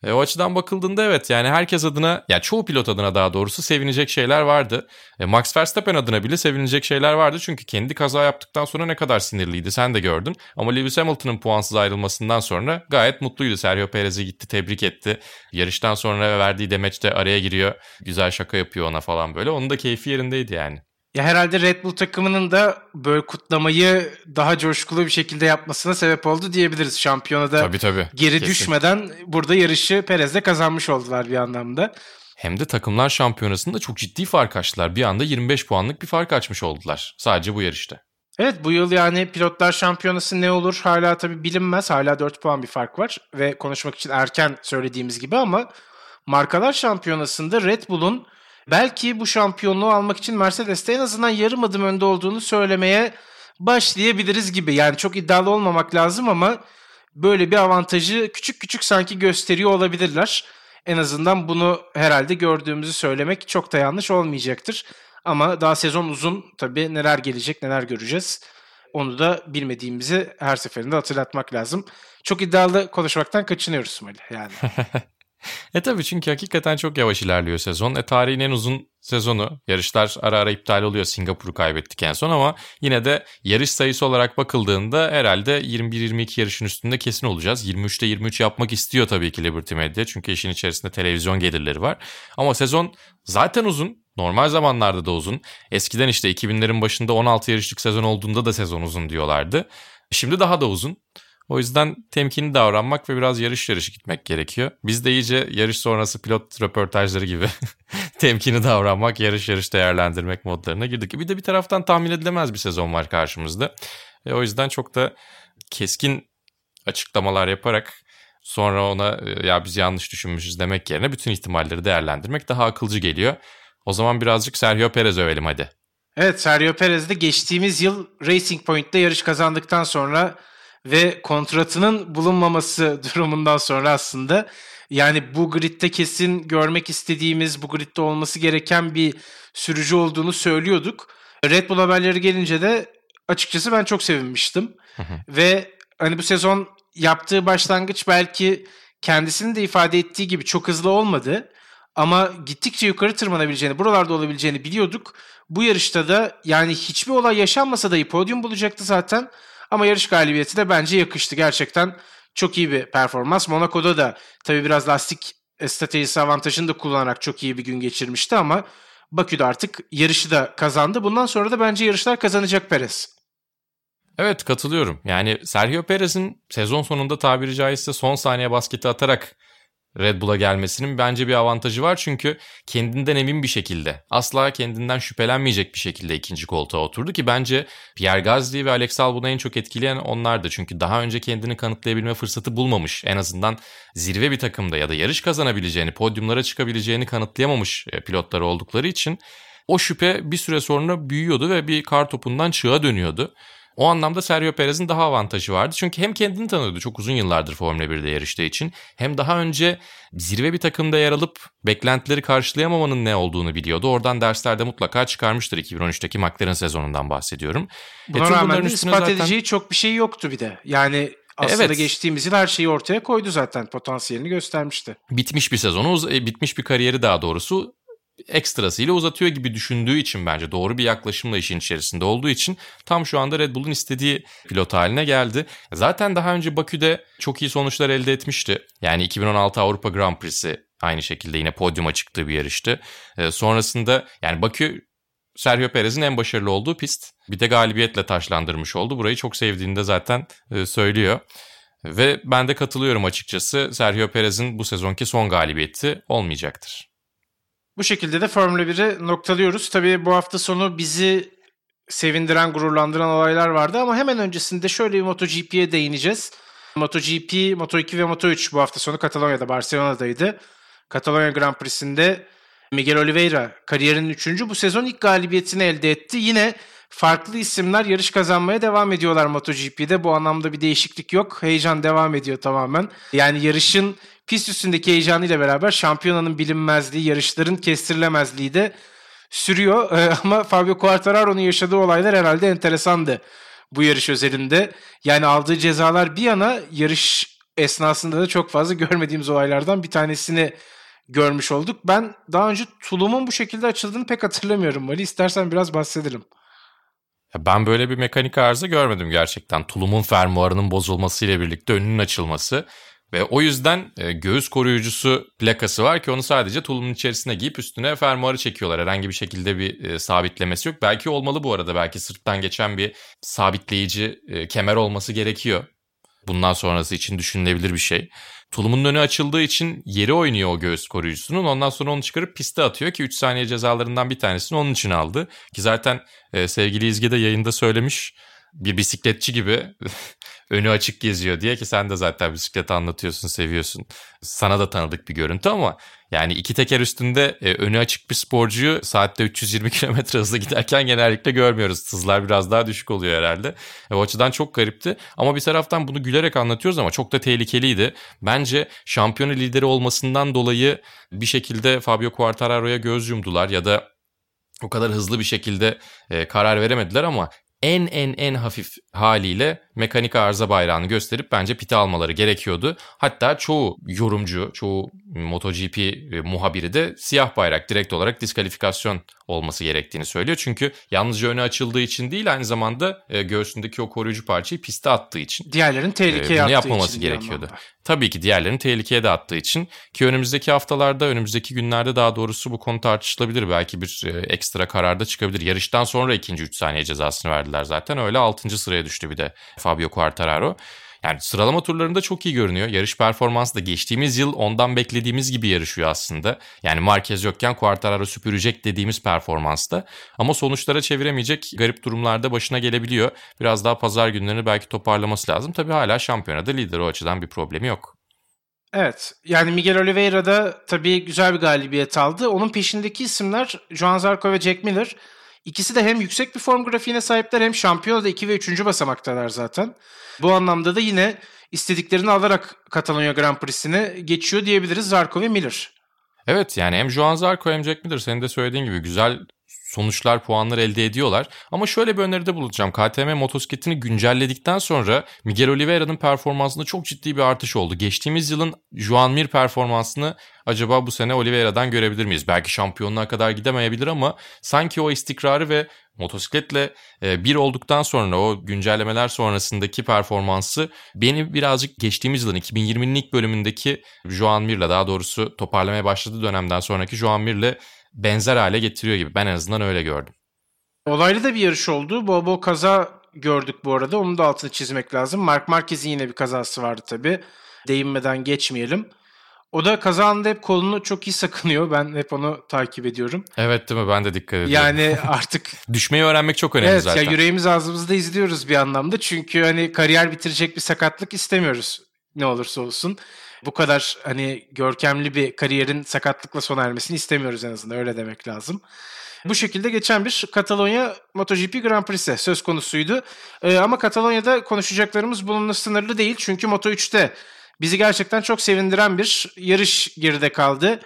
[0.03, 4.09] E, o açıdan bakıldığında evet yani herkes adına ya çoğu pilot adına daha doğrusu sevinecek
[4.09, 4.87] şeyler vardı.
[5.19, 9.19] E, Max Verstappen adına bile sevinecek şeyler vardı çünkü kendi kaza yaptıktan sonra ne kadar
[9.19, 10.35] sinirliydi sen de gördün.
[10.57, 13.57] Ama Lewis Hamilton'ın puansız ayrılmasından sonra gayet mutluydu.
[13.57, 15.19] Sergio Perez'e gitti tebrik etti.
[15.51, 17.75] Yarıştan sonra verdiği demeçte araya giriyor.
[18.05, 19.49] Güzel şaka yapıyor ona falan böyle.
[19.49, 20.81] Onun da keyfi yerindeydi yani.
[21.15, 26.53] Ya herhalde Red Bull takımının da böyle kutlamayı daha coşkulu bir şekilde yapmasına sebep oldu
[26.53, 26.99] diyebiliriz.
[26.99, 28.07] Şampiyonada tabii, tabii.
[28.15, 28.45] geri Kesin.
[28.45, 31.93] düşmeden burada yarışı Perez'de kazanmış oldular bir anlamda.
[32.37, 34.95] Hem de takımlar şampiyonasında çok ciddi fark açtılar.
[34.95, 37.97] Bir anda 25 puanlık bir fark açmış oldular sadece bu yarışta.
[38.39, 41.89] Evet bu yıl yani pilotlar şampiyonası ne olur hala tabii bilinmez.
[41.89, 45.69] Hala 4 puan bir fark var ve konuşmak için erken söylediğimiz gibi ama
[46.25, 48.27] markalar şampiyonasında Red Bull'un
[48.67, 53.13] belki bu şampiyonluğu almak için Mercedes'te en azından yarım adım önde olduğunu söylemeye
[53.59, 54.73] başlayabiliriz gibi.
[54.73, 56.57] Yani çok iddialı olmamak lazım ama
[57.15, 60.45] böyle bir avantajı küçük küçük sanki gösteriyor olabilirler.
[60.85, 64.85] En azından bunu herhalde gördüğümüzü söylemek çok da yanlış olmayacaktır.
[65.25, 68.41] Ama daha sezon uzun tabii neler gelecek neler göreceğiz.
[68.93, 71.85] Onu da bilmediğimizi her seferinde hatırlatmak lazım.
[72.23, 74.51] Çok iddialı konuşmaktan kaçınıyoruz Mali yani.
[75.73, 77.95] e tabii çünkü hakikaten çok yavaş ilerliyor sezon.
[77.95, 79.59] E tarihin en uzun sezonu.
[79.67, 81.05] Yarışlar ara ara iptal oluyor.
[81.05, 86.97] Singapur'u kaybettik en son ama yine de yarış sayısı olarak bakıldığında herhalde 21-22 yarışın üstünde
[86.97, 87.69] kesin olacağız.
[87.69, 90.05] 23'te 23 yapmak istiyor tabii ki Liberty Media.
[90.05, 91.97] Çünkü işin içerisinde televizyon gelirleri var.
[92.37, 94.01] Ama sezon zaten uzun.
[94.17, 95.41] Normal zamanlarda da uzun.
[95.71, 99.69] Eskiden işte 2000'lerin başında 16 yarışlık sezon olduğunda da sezon uzun diyorlardı.
[100.11, 100.97] Şimdi daha da uzun.
[101.51, 104.71] O yüzden temkinli davranmak ve biraz yarış yarışı gitmek gerekiyor.
[104.83, 107.47] Biz de iyice yarış sonrası pilot röportajları gibi
[108.19, 111.19] temkinli davranmak, yarış yarış değerlendirmek modlarına girdik.
[111.19, 113.75] Bir de bir taraftan tahmin edilemez bir sezon var karşımızda.
[114.25, 115.13] E, o yüzden çok da
[115.71, 116.27] keskin
[116.85, 117.93] açıklamalar yaparak
[118.41, 123.35] sonra ona e, ya biz yanlış düşünmüşüz demek yerine bütün ihtimalleri değerlendirmek daha akılcı geliyor.
[123.85, 125.69] O zaman birazcık Sergio Perez övelim hadi.
[126.17, 130.37] Evet Sergio Perez de geçtiğimiz yıl Racing Point'te yarış kazandıktan sonra
[130.85, 134.47] ve kontratının bulunmaması durumundan sonra aslında
[134.89, 139.15] yani bu gridde kesin görmek istediğimiz, bu gridde olması gereken bir
[139.53, 141.07] sürücü olduğunu söylüyorduk.
[141.45, 142.93] Red Bull haberleri gelince de
[143.27, 144.73] açıkçası ben çok sevinmiştim.
[145.29, 148.65] ve hani bu sezon yaptığı başlangıç belki
[149.01, 151.49] kendisinin de ifade ettiği gibi çok hızlı olmadı.
[151.95, 155.13] Ama gittikçe yukarı tırmanabileceğini, buralarda olabileceğini biliyorduk.
[155.49, 159.29] Bu yarışta da yani hiçbir olay yaşanmasa dahi podyum bulacaktı zaten.
[159.71, 161.35] Ama yarış galibiyeti de bence yakıştı.
[161.35, 161.97] Gerçekten
[162.35, 163.47] çok iyi bir performans.
[163.47, 165.35] Monaco'da da tabii biraz lastik
[165.67, 168.63] stratejisi avantajını da kullanarak çok iyi bir gün geçirmişti ama
[169.11, 171.03] Bakü'de artık yarışı da kazandı.
[171.03, 173.15] Bundan sonra da bence yarışlar kazanacak Perez.
[174.17, 175.01] Evet katılıyorum.
[175.05, 179.35] Yani Sergio Perez'in sezon sonunda tabiri caizse son saniye basketi atarak
[179.99, 181.95] Red Bull'a gelmesinin bence bir avantajı var.
[181.95, 182.37] Çünkü
[182.67, 188.21] kendinden emin bir şekilde asla kendinden şüphelenmeyecek bir şekilde ikinci koltuğa oturdu ki bence Pierre
[188.21, 190.49] Gasly ve Alex Albon'u en çok etkileyen onlardı.
[190.49, 193.03] Çünkü daha önce kendini kanıtlayabilme fırsatı bulmamış.
[193.05, 193.57] En azından
[193.95, 199.19] zirve bir takımda ya da yarış kazanabileceğini, podyumlara çıkabileceğini kanıtlayamamış e, pilotları oldukları için
[199.67, 203.33] o şüphe bir süre sonra büyüyordu ve bir kar topundan çığa dönüyordu.
[203.75, 205.75] O anlamda Sergio Perez'in daha avantajı vardı.
[205.77, 209.79] Çünkü hem kendini tanıyordu çok uzun yıllardır Formula 1'de yarıştığı için hem daha önce
[210.13, 213.89] zirve bir takımda yer alıp beklentileri karşılayamamanın ne olduğunu biliyordu.
[213.89, 217.67] Oradan derslerde mutlaka çıkarmıştır 2013'teki McLaren sezonundan bahsediyorum.
[218.09, 219.15] E, Buna e, rağmen ispat zaten...
[219.15, 220.59] edeceği çok bir şey yoktu bir de.
[220.65, 221.77] Yani aslında evet.
[221.77, 223.65] geçtiğimiz yıl her şeyi ortaya koydu zaten.
[223.65, 224.95] Potansiyelini göstermişti.
[225.11, 227.73] Bitmiş bir sezonu, e, bitmiş bir kariyeri daha doğrusu
[228.27, 233.19] ekstrasıyla uzatıyor gibi düşündüğü için bence doğru bir yaklaşımla işin içerisinde olduğu için tam şu
[233.19, 235.45] anda Red Bull'un istediği pilot haline geldi.
[235.73, 238.61] Zaten daha önce Bakü'de çok iyi sonuçlar elde etmişti.
[238.81, 242.79] Yani 2016 Avrupa Grand Prix'si aynı şekilde yine podyuma çıktığı bir yarıştı.
[243.17, 244.81] Ee, sonrasında yani Bakü
[245.35, 247.11] Sergio Perez'in en başarılı olduğu pist.
[247.29, 248.97] Bir de galibiyetle taşlandırmış oldu.
[248.97, 251.19] Burayı çok sevdiğini de zaten e, söylüyor.
[251.85, 253.69] Ve ben de katılıyorum açıkçası.
[253.73, 256.90] Sergio Perez'in bu sezonki son galibiyeti olmayacaktır.
[257.81, 259.69] Bu şekilde de Formula 1'i noktalıyoruz.
[259.69, 261.29] Tabii bu hafta sonu bizi
[261.89, 266.31] sevindiren, gururlandıran olaylar vardı ama hemen öncesinde şöyle bir MotoGP'ye değineceğiz.
[266.75, 270.39] MotoGP, Moto2 ve Moto3 bu hafta sonu Katalonya'da, Barcelona'daydı.
[270.89, 272.27] Katalonya Grand Prix'sinde
[272.71, 274.27] Miguel Oliveira kariyerinin 3.
[274.27, 276.17] bu sezon ilk galibiyetini elde etti.
[276.17, 276.53] Yine
[276.91, 280.03] farklı isimler yarış kazanmaya devam ediyorlar MotoGP'de.
[280.03, 281.43] Bu anlamda bir değişiklik yok.
[281.43, 282.89] Heyecan devam ediyor tamamen.
[283.13, 283.95] Yani yarışın
[284.27, 288.73] pist üstündeki heyecanıyla beraber şampiyonanın bilinmezliği, yarışların kestirilemezliği de
[289.29, 289.91] sürüyor.
[289.97, 293.21] Ee, ama Fabio Quartararo'nun yaşadığı olaylar herhalde enteresandı
[293.71, 294.71] bu yarış özelinde.
[295.03, 300.53] Yani aldığı cezalar bir yana yarış esnasında da çok fazla görmediğimiz olaylardan bir tanesini
[301.09, 301.79] görmüş olduk.
[301.85, 305.01] Ben daha önce tulumun bu şekilde açıldığını pek hatırlamıyorum Mali.
[305.01, 306.23] İstersen biraz bahsedelim.
[307.39, 309.67] Ben böyle bir mekanik arıza görmedim gerçekten.
[309.67, 312.65] Tulumun fermuarının bozulmasıyla birlikte önünün açılması
[313.13, 317.95] Ve o yüzden e, göğüs koruyucusu plakası var ki onu sadece tulumun içerisine giyip üstüne
[317.95, 318.81] fermuarı çekiyorlar.
[318.81, 320.77] Herhangi bir şekilde bir e, sabitlemesi yok.
[320.81, 321.75] Belki olmalı bu arada.
[321.75, 325.63] Belki sırttan geçen bir sabitleyici e, kemer olması gerekiyor.
[326.27, 328.09] Bundan sonrası için düşünülebilir bir şey.
[328.51, 331.45] Tulumun önü açıldığı için yeri oynuyor o göğüs koruyucusunun.
[331.45, 335.27] Ondan sonra onu çıkarıp piste atıyor ki 3 saniye cezalarından bir tanesini onun için aldı.
[335.53, 336.01] Ki zaten
[336.33, 338.13] e, sevgili İzge de yayında söylemiş
[338.53, 339.63] bir bisikletçi gibi
[340.49, 343.85] önü açık geziyor diye ki sen de zaten bisiklet anlatıyorsun, seviyorsun.
[344.21, 345.77] Sana da tanıdık bir görüntü ama
[346.11, 351.31] yani iki teker üstünde e, önü açık bir sporcuyu saatte 320 km hızla giderken genellikle
[351.31, 351.93] görmüyoruz.
[351.93, 353.55] Hızlar biraz daha düşük oluyor herhalde.
[353.91, 354.97] E, o açıdan çok garipti.
[355.17, 357.93] Ama bir taraftan bunu gülerek anlatıyoruz ama çok da tehlikeliydi.
[358.21, 360.81] Bence şampiyonu lideri olmasından dolayı
[361.11, 363.91] bir şekilde Fabio Quartararo'ya göz yumdular ya da
[364.63, 365.77] o kadar hızlı bir şekilde
[366.09, 367.29] e, karar veremediler ama
[367.61, 372.77] en en en hafif haliyle mekanik arıza bayrağını gösterip bence pite almaları gerekiyordu.
[372.97, 380.05] Hatta çoğu yorumcu, çoğu MotoGP e, muhabiri de siyah bayrak direkt olarak diskalifikasyon olması gerektiğini
[380.05, 380.37] söylüyor.
[380.41, 385.19] Çünkü yalnızca öne açıldığı için değil aynı zamanda e, göğsündeki o koruyucu parçayı piste attığı
[385.19, 385.51] için.
[385.51, 387.47] Diğerlerin tehlikeye e, bunu yapmaması için gerekiyordu.
[387.83, 392.59] Tabii ki diğerlerin tehlikeye de attığı için ki önümüzdeki haftalarda, önümüzdeki günlerde daha doğrusu bu
[392.59, 393.49] konu tartışılabilir.
[393.49, 395.41] Belki bir e, ekstra kararda çıkabilir.
[395.41, 397.97] Yarıştan sonra ikinci 3 saniye cezasını verdiler zaten.
[397.97, 398.57] Öyle 6.
[398.57, 400.57] sıraya düştü bir de Fabio Quartararo.
[401.03, 402.67] Yani sıralama turlarında çok iyi görünüyor.
[402.67, 406.39] Yarış performansı da geçtiğimiz yıl ondan beklediğimiz gibi yarışıyor aslında.
[406.63, 409.85] Yani Marquez yokken Quartararo süpürecek dediğimiz performansta.
[410.17, 413.11] Ama sonuçlara çeviremeyecek garip durumlarda başına gelebiliyor.
[413.39, 415.51] Biraz daha pazar günlerini belki toparlaması lazım.
[415.51, 417.95] Tabii hala şampiyonada lider o açıdan bir problemi yok.
[418.73, 419.13] Evet.
[419.25, 422.29] Yani Miguel Oliveira da tabii güzel bir galibiyet aldı.
[422.29, 424.95] Onun peşindeki isimler Joan Zarco ve Jack Miller.
[425.45, 428.65] İkisi de hem yüksek bir form grafiğine sahipler hem şampiyonada 2 ve 3.
[428.65, 429.75] basamaktalar zaten.
[430.21, 431.17] Bu anlamda da yine
[431.51, 435.71] istediklerini alarak Katalonya Grand Prix'sine geçiyor diyebiliriz Zarco ve Miller.
[436.27, 439.19] Evet yani hem Joan Zarco hem Jack Miller senin de söylediğin gibi güzel
[439.71, 441.27] sonuçlar, puanlar elde ediyorlar.
[441.51, 442.71] Ama şöyle bir öneride bulunacağım.
[442.71, 447.75] KTM motosikletini güncelledikten sonra Miguel Oliveira'nın performansında çok ciddi bir artış oldu.
[447.75, 450.15] Geçtiğimiz yılın Juan Mir performansını
[450.45, 452.27] acaba bu sene Oliveira'dan görebilir miyiz?
[452.27, 455.67] Belki şampiyonluğa kadar gidemeyebilir ama sanki o istikrarı ve
[455.97, 463.13] motosikletle e, bir olduktan sonra o güncellemeler sonrasındaki performansı beni birazcık geçtiğimiz yılın 2020'nin ilk
[463.13, 467.55] bölümündeki Joan Mir'le daha doğrusu toparlamaya başladığı dönemden sonraki Joan Mir'le
[467.93, 469.15] benzer hale getiriyor gibi.
[469.15, 470.13] Ben en azından öyle gördüm.
[470.85, 472.07] Olaylı da bir yarış oldu.
[472.07, 473.97] Bol bol kaza gördük bu arada.
[473.97, 475.21] Onun da altını çizmek lazım.
[475.21, 477.19] Mark Marquez'in yine bir kazası vardı tabii.
[477.67, 478.89] Değinmeden geçmeyelim.
[479.51, 481.71] O da kazanında hep kolunu çok iyi sakınıyor.
[481.71, 483.25] Ben hep onu takip ediyorum.
[483.37, 483.87] Evet değil mi?
[483.87, 484.53] Ben de dikkat ediyorum.
[484.53, 485.51] Yani artık...
[485.73, 486.97] Düşmeyi öğrenmek çok önemli evet, zaten.
[486.97, 488.99] Evet ya yüreğimiz ağzımızda izliyoruz bir anlamda.
[488.99, 492.97] Çünkü hani kariyer bitirecek bir sakatlık istemiyoruz ne olursa olsun
[493.45, 498.61] bu kadar hani görkemli bir kariyerin sakatlıkla sona ermesini istemiyoruz en azından öyle demek lazım.
[499.25, 503.03] Bu şekilde geçen bir Katalonya MotoGP Grand Prix'si söz konusuydu.
[503.43, 506.15] Ee, ama Katalonya'da konuşacaklarımız bununla sınırlı değil.
[506.19, 507.13] Çünkü Moto3'te
[507.61, 510.79] bizi gerçekten çok sevindiren bir yarış geride kaldı.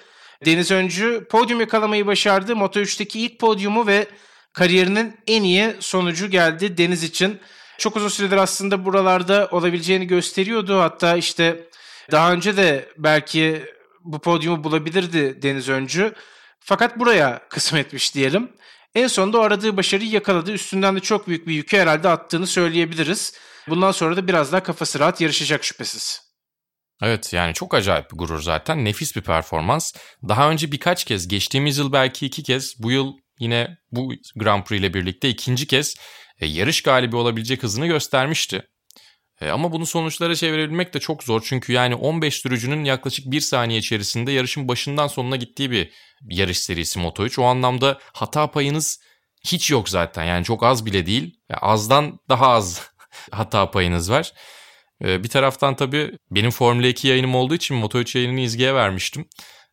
[0.46, 2.52] Deniz Öncü podyum yakalamayı başardı.
[2.52, 4.08] Moto3'teki ilk podyumu ve
[4.54, 7.40] kariyerinin en iyi sonucu geldi Deniz için.
[7.78, 10.80] Çok uzun süredir aslında buralarda olabileceğini gösteriyordu.
[10.80, 11.70] Hatta işte
[12.12, 13.66] daha önce de belki
[14.04, 16.14] bu podyumu bulabilirdi Deniz Öncü.
[16.60, 18.52] Fakat buraya kısmetmiş diyelim.
[18.96, 20.52] En sonunda aradığı başarıyı yakaladı.
[20.52, 23.34] Üstünden de çok büyük bir yükü herhalde attığını söyleyebiliriz.
[23.68, 26.26] Bundan sonra da biraz daha kafası rahat yarışacak şüphesiz.
[27.02, 28.86] Evet yani çok acayip bir gurur zaten.
[28.86, 29.94] Nefis bir performans.
[30.28, 34.80] Daha önce birkaç kez, geçtiğimiz yıl belki iki kez, bu yıl yine bu Grand Prix
[34.80, 35.96] ile birlikte ikinci kez
[36.42, 38.68] e, yarış galibi olabilecek hızını göstermişti.
[39.42, 41.42] E, ama bunu sonuçlara çevirebilmek de çok zor.
[41.46, 45.92] Çünkü yani 15 sürücünün yaklaşık 1 saniye içerisinde yarışın başından sonuna gittiği bir
[46.30, 47.42] yarış serisi Moto3.
[47.42, 49.00] O anlamda hata payınız
[49.46, 50.24] hiç yok zaten.
[50.24, 51.40] Yani çok az bile değil.
[51.62, 52.90] Azdan daha az
[53.32, 54.34] hata payınız var.
[55.04, 59.26] E, bir taraftan tabii benim Formula 2 yayınım olduğu için Moto3 yayınını izgeye vermiştim.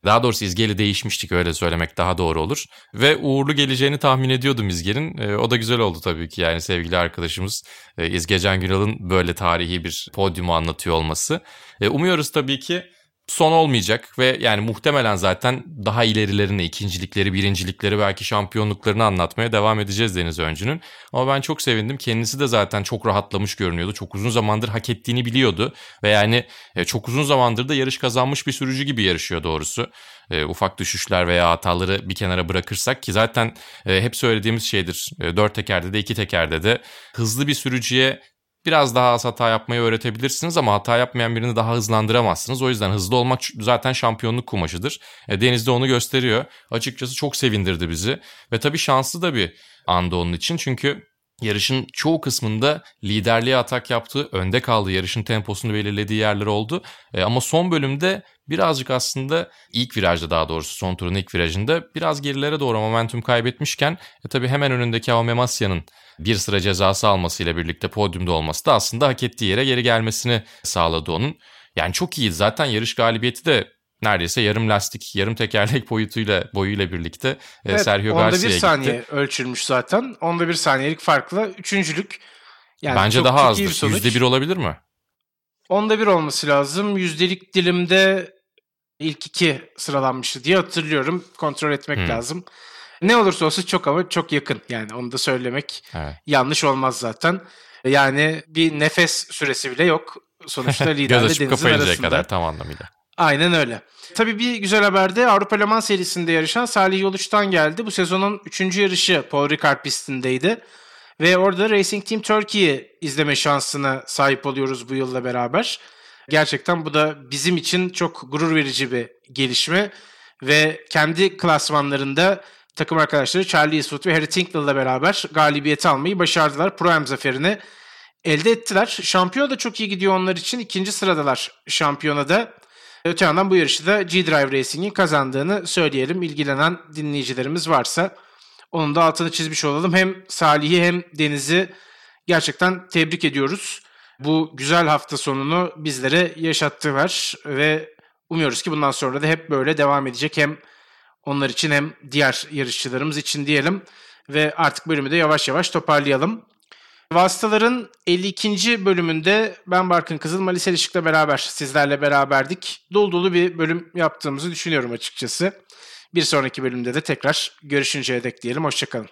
[0.05, 2.65] Daha doğrusu İzgel'i değişmiştik öyle söylemek daha doğru olur.
[2.95, 5.19] Ve uğurlu geleceğini tahmin ediyordum İzgel'in.
[5.19, 7.63] E, o da güzel oldu tabii ki yani sevgili arkadaşımız
[7.99, 11.41] e, İzgecan Günal'ın böyle tarihi bir podyumu anlatıyor olması.
[11.81, 12.83] E, umuyoruz tabii ki
[13.27, 20.17] son olmayacak ve yani muhtemelen zaten daha ilerilerini, ikincilikleri, birincilikleri belki şampiyonluklarını anlatmaya devam edeceğiz
[20.17, 20.81] Deniz Öncü'nün.
[21.13, 21.97] Ama ben çok sevindim.
[21.97, 23.93] Kendisi de zaten çok rahatlamış görünüyordu.
[23.93, 26.47] Çok uzun zamandır hak ettiğini biliyordu ve yani
[26.77, 29.91] e, çok uzun zamandır da yarış kazanmış bir sürücü gibi yarışıyor doğrusu.
[30.31, 33.55] E, ufak düşüşler veya hataları bir kenara bırakırsak ki zaten
[33.87, 35.11] e, hep söylediğimiz şeydir.
[35.21, 36.83] E, dört tekerde de iki tekerde de
[37.15, 38.21] hızlı bir sürücüye
[38.67, 42.63] biraz daha az hata yapmayı öğretebilirsiniz ama hata yapmayan birini daha hızlandıramazsınız.
[42.63, 45.01] O yüzden hızlı olmak zaten şampiyonluk kumaşıdır.
[45.29, 46.45] E, Deniz de onu gösteriyor.
[46.71, 48.21] Açıkçası çok sevindirdi bizi
[48.53, 49.55] ve tabii şanslı da bir
[49.87, 56.21] anda onun için çünkü yarışın çoğu kısmında liderliğe atak yaptı, önde kaldı, yarışın temposunu belirlediği
[56.21, 56.83] yerler oldu.
[57.15, 62.23] E, ama son bölümde birazcık aslında ilk virajda daha doğrusu son turun ilk virajında biraz
[62.23, 65.85] gerilere doğru momentum kaybetmişken e, tabii hemen önündeki Aume Masya'nın
[66.19, 71.13] bir sıra cezası almasıyla birlikte podyumda olması da aslında hak ettiği yere geri gelmesini sağladı
[71.13, 71.39] onun.
[71.77, 73.69] Yani çok iyiydi zaten yarış galibiyeti de
[74.03, 78.47] neredeyse yarım lastik, yarım tekerlek boyutuyla boyuyla birlikte e, evet, Sergio Garcia'ya gitti.
[78.47, 80.17] Onda bir saniye ölçülmüş zaten.
[80.21, 82.21] Onda bir saniyelik farkla üçüncülük.
[82.83, 83.89] Yani Bence çok, daha çok azdır.
[83.89, 84.77] Yüzde bir olabilir mi?
[85.69, 86.97] Onda bir olması lazım.
[86.97, 88.35] Yüzdelik dilimde
[88.99, 91.25] ilk iki sıralanmıştı diye hatırlıyorum.
[91.39, 92.09] Kontrol etmek hmm.
[92.09, 92.45] lazım.
[93.03, 94.61] Ne olursa olsun çok ama çok yakın.
[94.69, 96.15] Yani onu da söylemek evet.
[96.27, 97.41] yanlış olmaz zaten.
[97.85, 100.17] Yani bir nefes süresi bile yok.
[100.47, 102.09] Sonuçta liderle denizin arasında.
[102.09, 103.02] kadar tam anlamıyla.
[103.23, 103.83] Aynen öyle.
[104.15, 107.87] Tabii bir güzel haber de Avrupa Le Mans serisinde yarışan Salih Yoluç'tan geldi.
[107.87, 108.61] Bu sezonun 3.
[108.61, 110.61] yarışı Paul Ricard pistindeydi.
[111.21, 115.81] Ve orada Racing Team Turkey'yi izleme şansına sahip oluyoruz bu yılla beraber.
[116.29, 119.91] Gerçekten bu da bizim için çok gurur verici bir gelişme.
[120.43, 122.45] Ve kendi klasmanlarında
[122.77, 126.77] takım arkadaşları Charlie Eastwood ve Harry Tinkley'la beraber galibiyeti almayı başardılar.
[126.77, 127.59] Pro-Am zaferini
[128.25, 128.99] elde ettiler.
[129.03, 130.59] Şampiyon da çok iyi gidiyor onlar için.
[130.59, 132.62] İkinci sıradalar şampiyonada.
[133.05, 136.23] Öte yandan bu yarışı da G-Drive Racing'in kazandığını söyleyelim.
[136.23, 138.17] İlgilenen dinleyicilerimiz varsa
[138.73, 139.95] onun da altını çizmiş olalım.
[139.95, 141.73] Hem Salih'i hem Deniz'i
[142.27, 143.83] gerçekten tebrik ediyoruz.
[144.19, 147.95] Bu güzel hafta sonunu bizlere yaşattılar ve
[148.31, 150.37] umuyoruz ki bundan sonra da hep böyle devam edecek.
[150.37, 150.57] Hem
[151.25, 153.83] onlar için hem diğer yarışçılarımız için diyelim.
[154.29, 156.45] Ve artık bölümü de yavaş yavaş toparlayalım.
[157.15, 158.85] Vasıtaların 52.
[158.85, 162.87] bölümünde ben Barkın Kızıl, Malisel Işık'la beraber sizlerle beraberdik.
[162.93, 165.53] Dolu dolu bir bölüm yaptığımızı düşünüyorum açıkçası.
[166.15, 168.65] Bir sonraki bölümde de tekrar görüşünceye dek diyelim.
[168.65, 169.09] Hoşçakalın.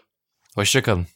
[0.55, 1.07] Hoşçakalın.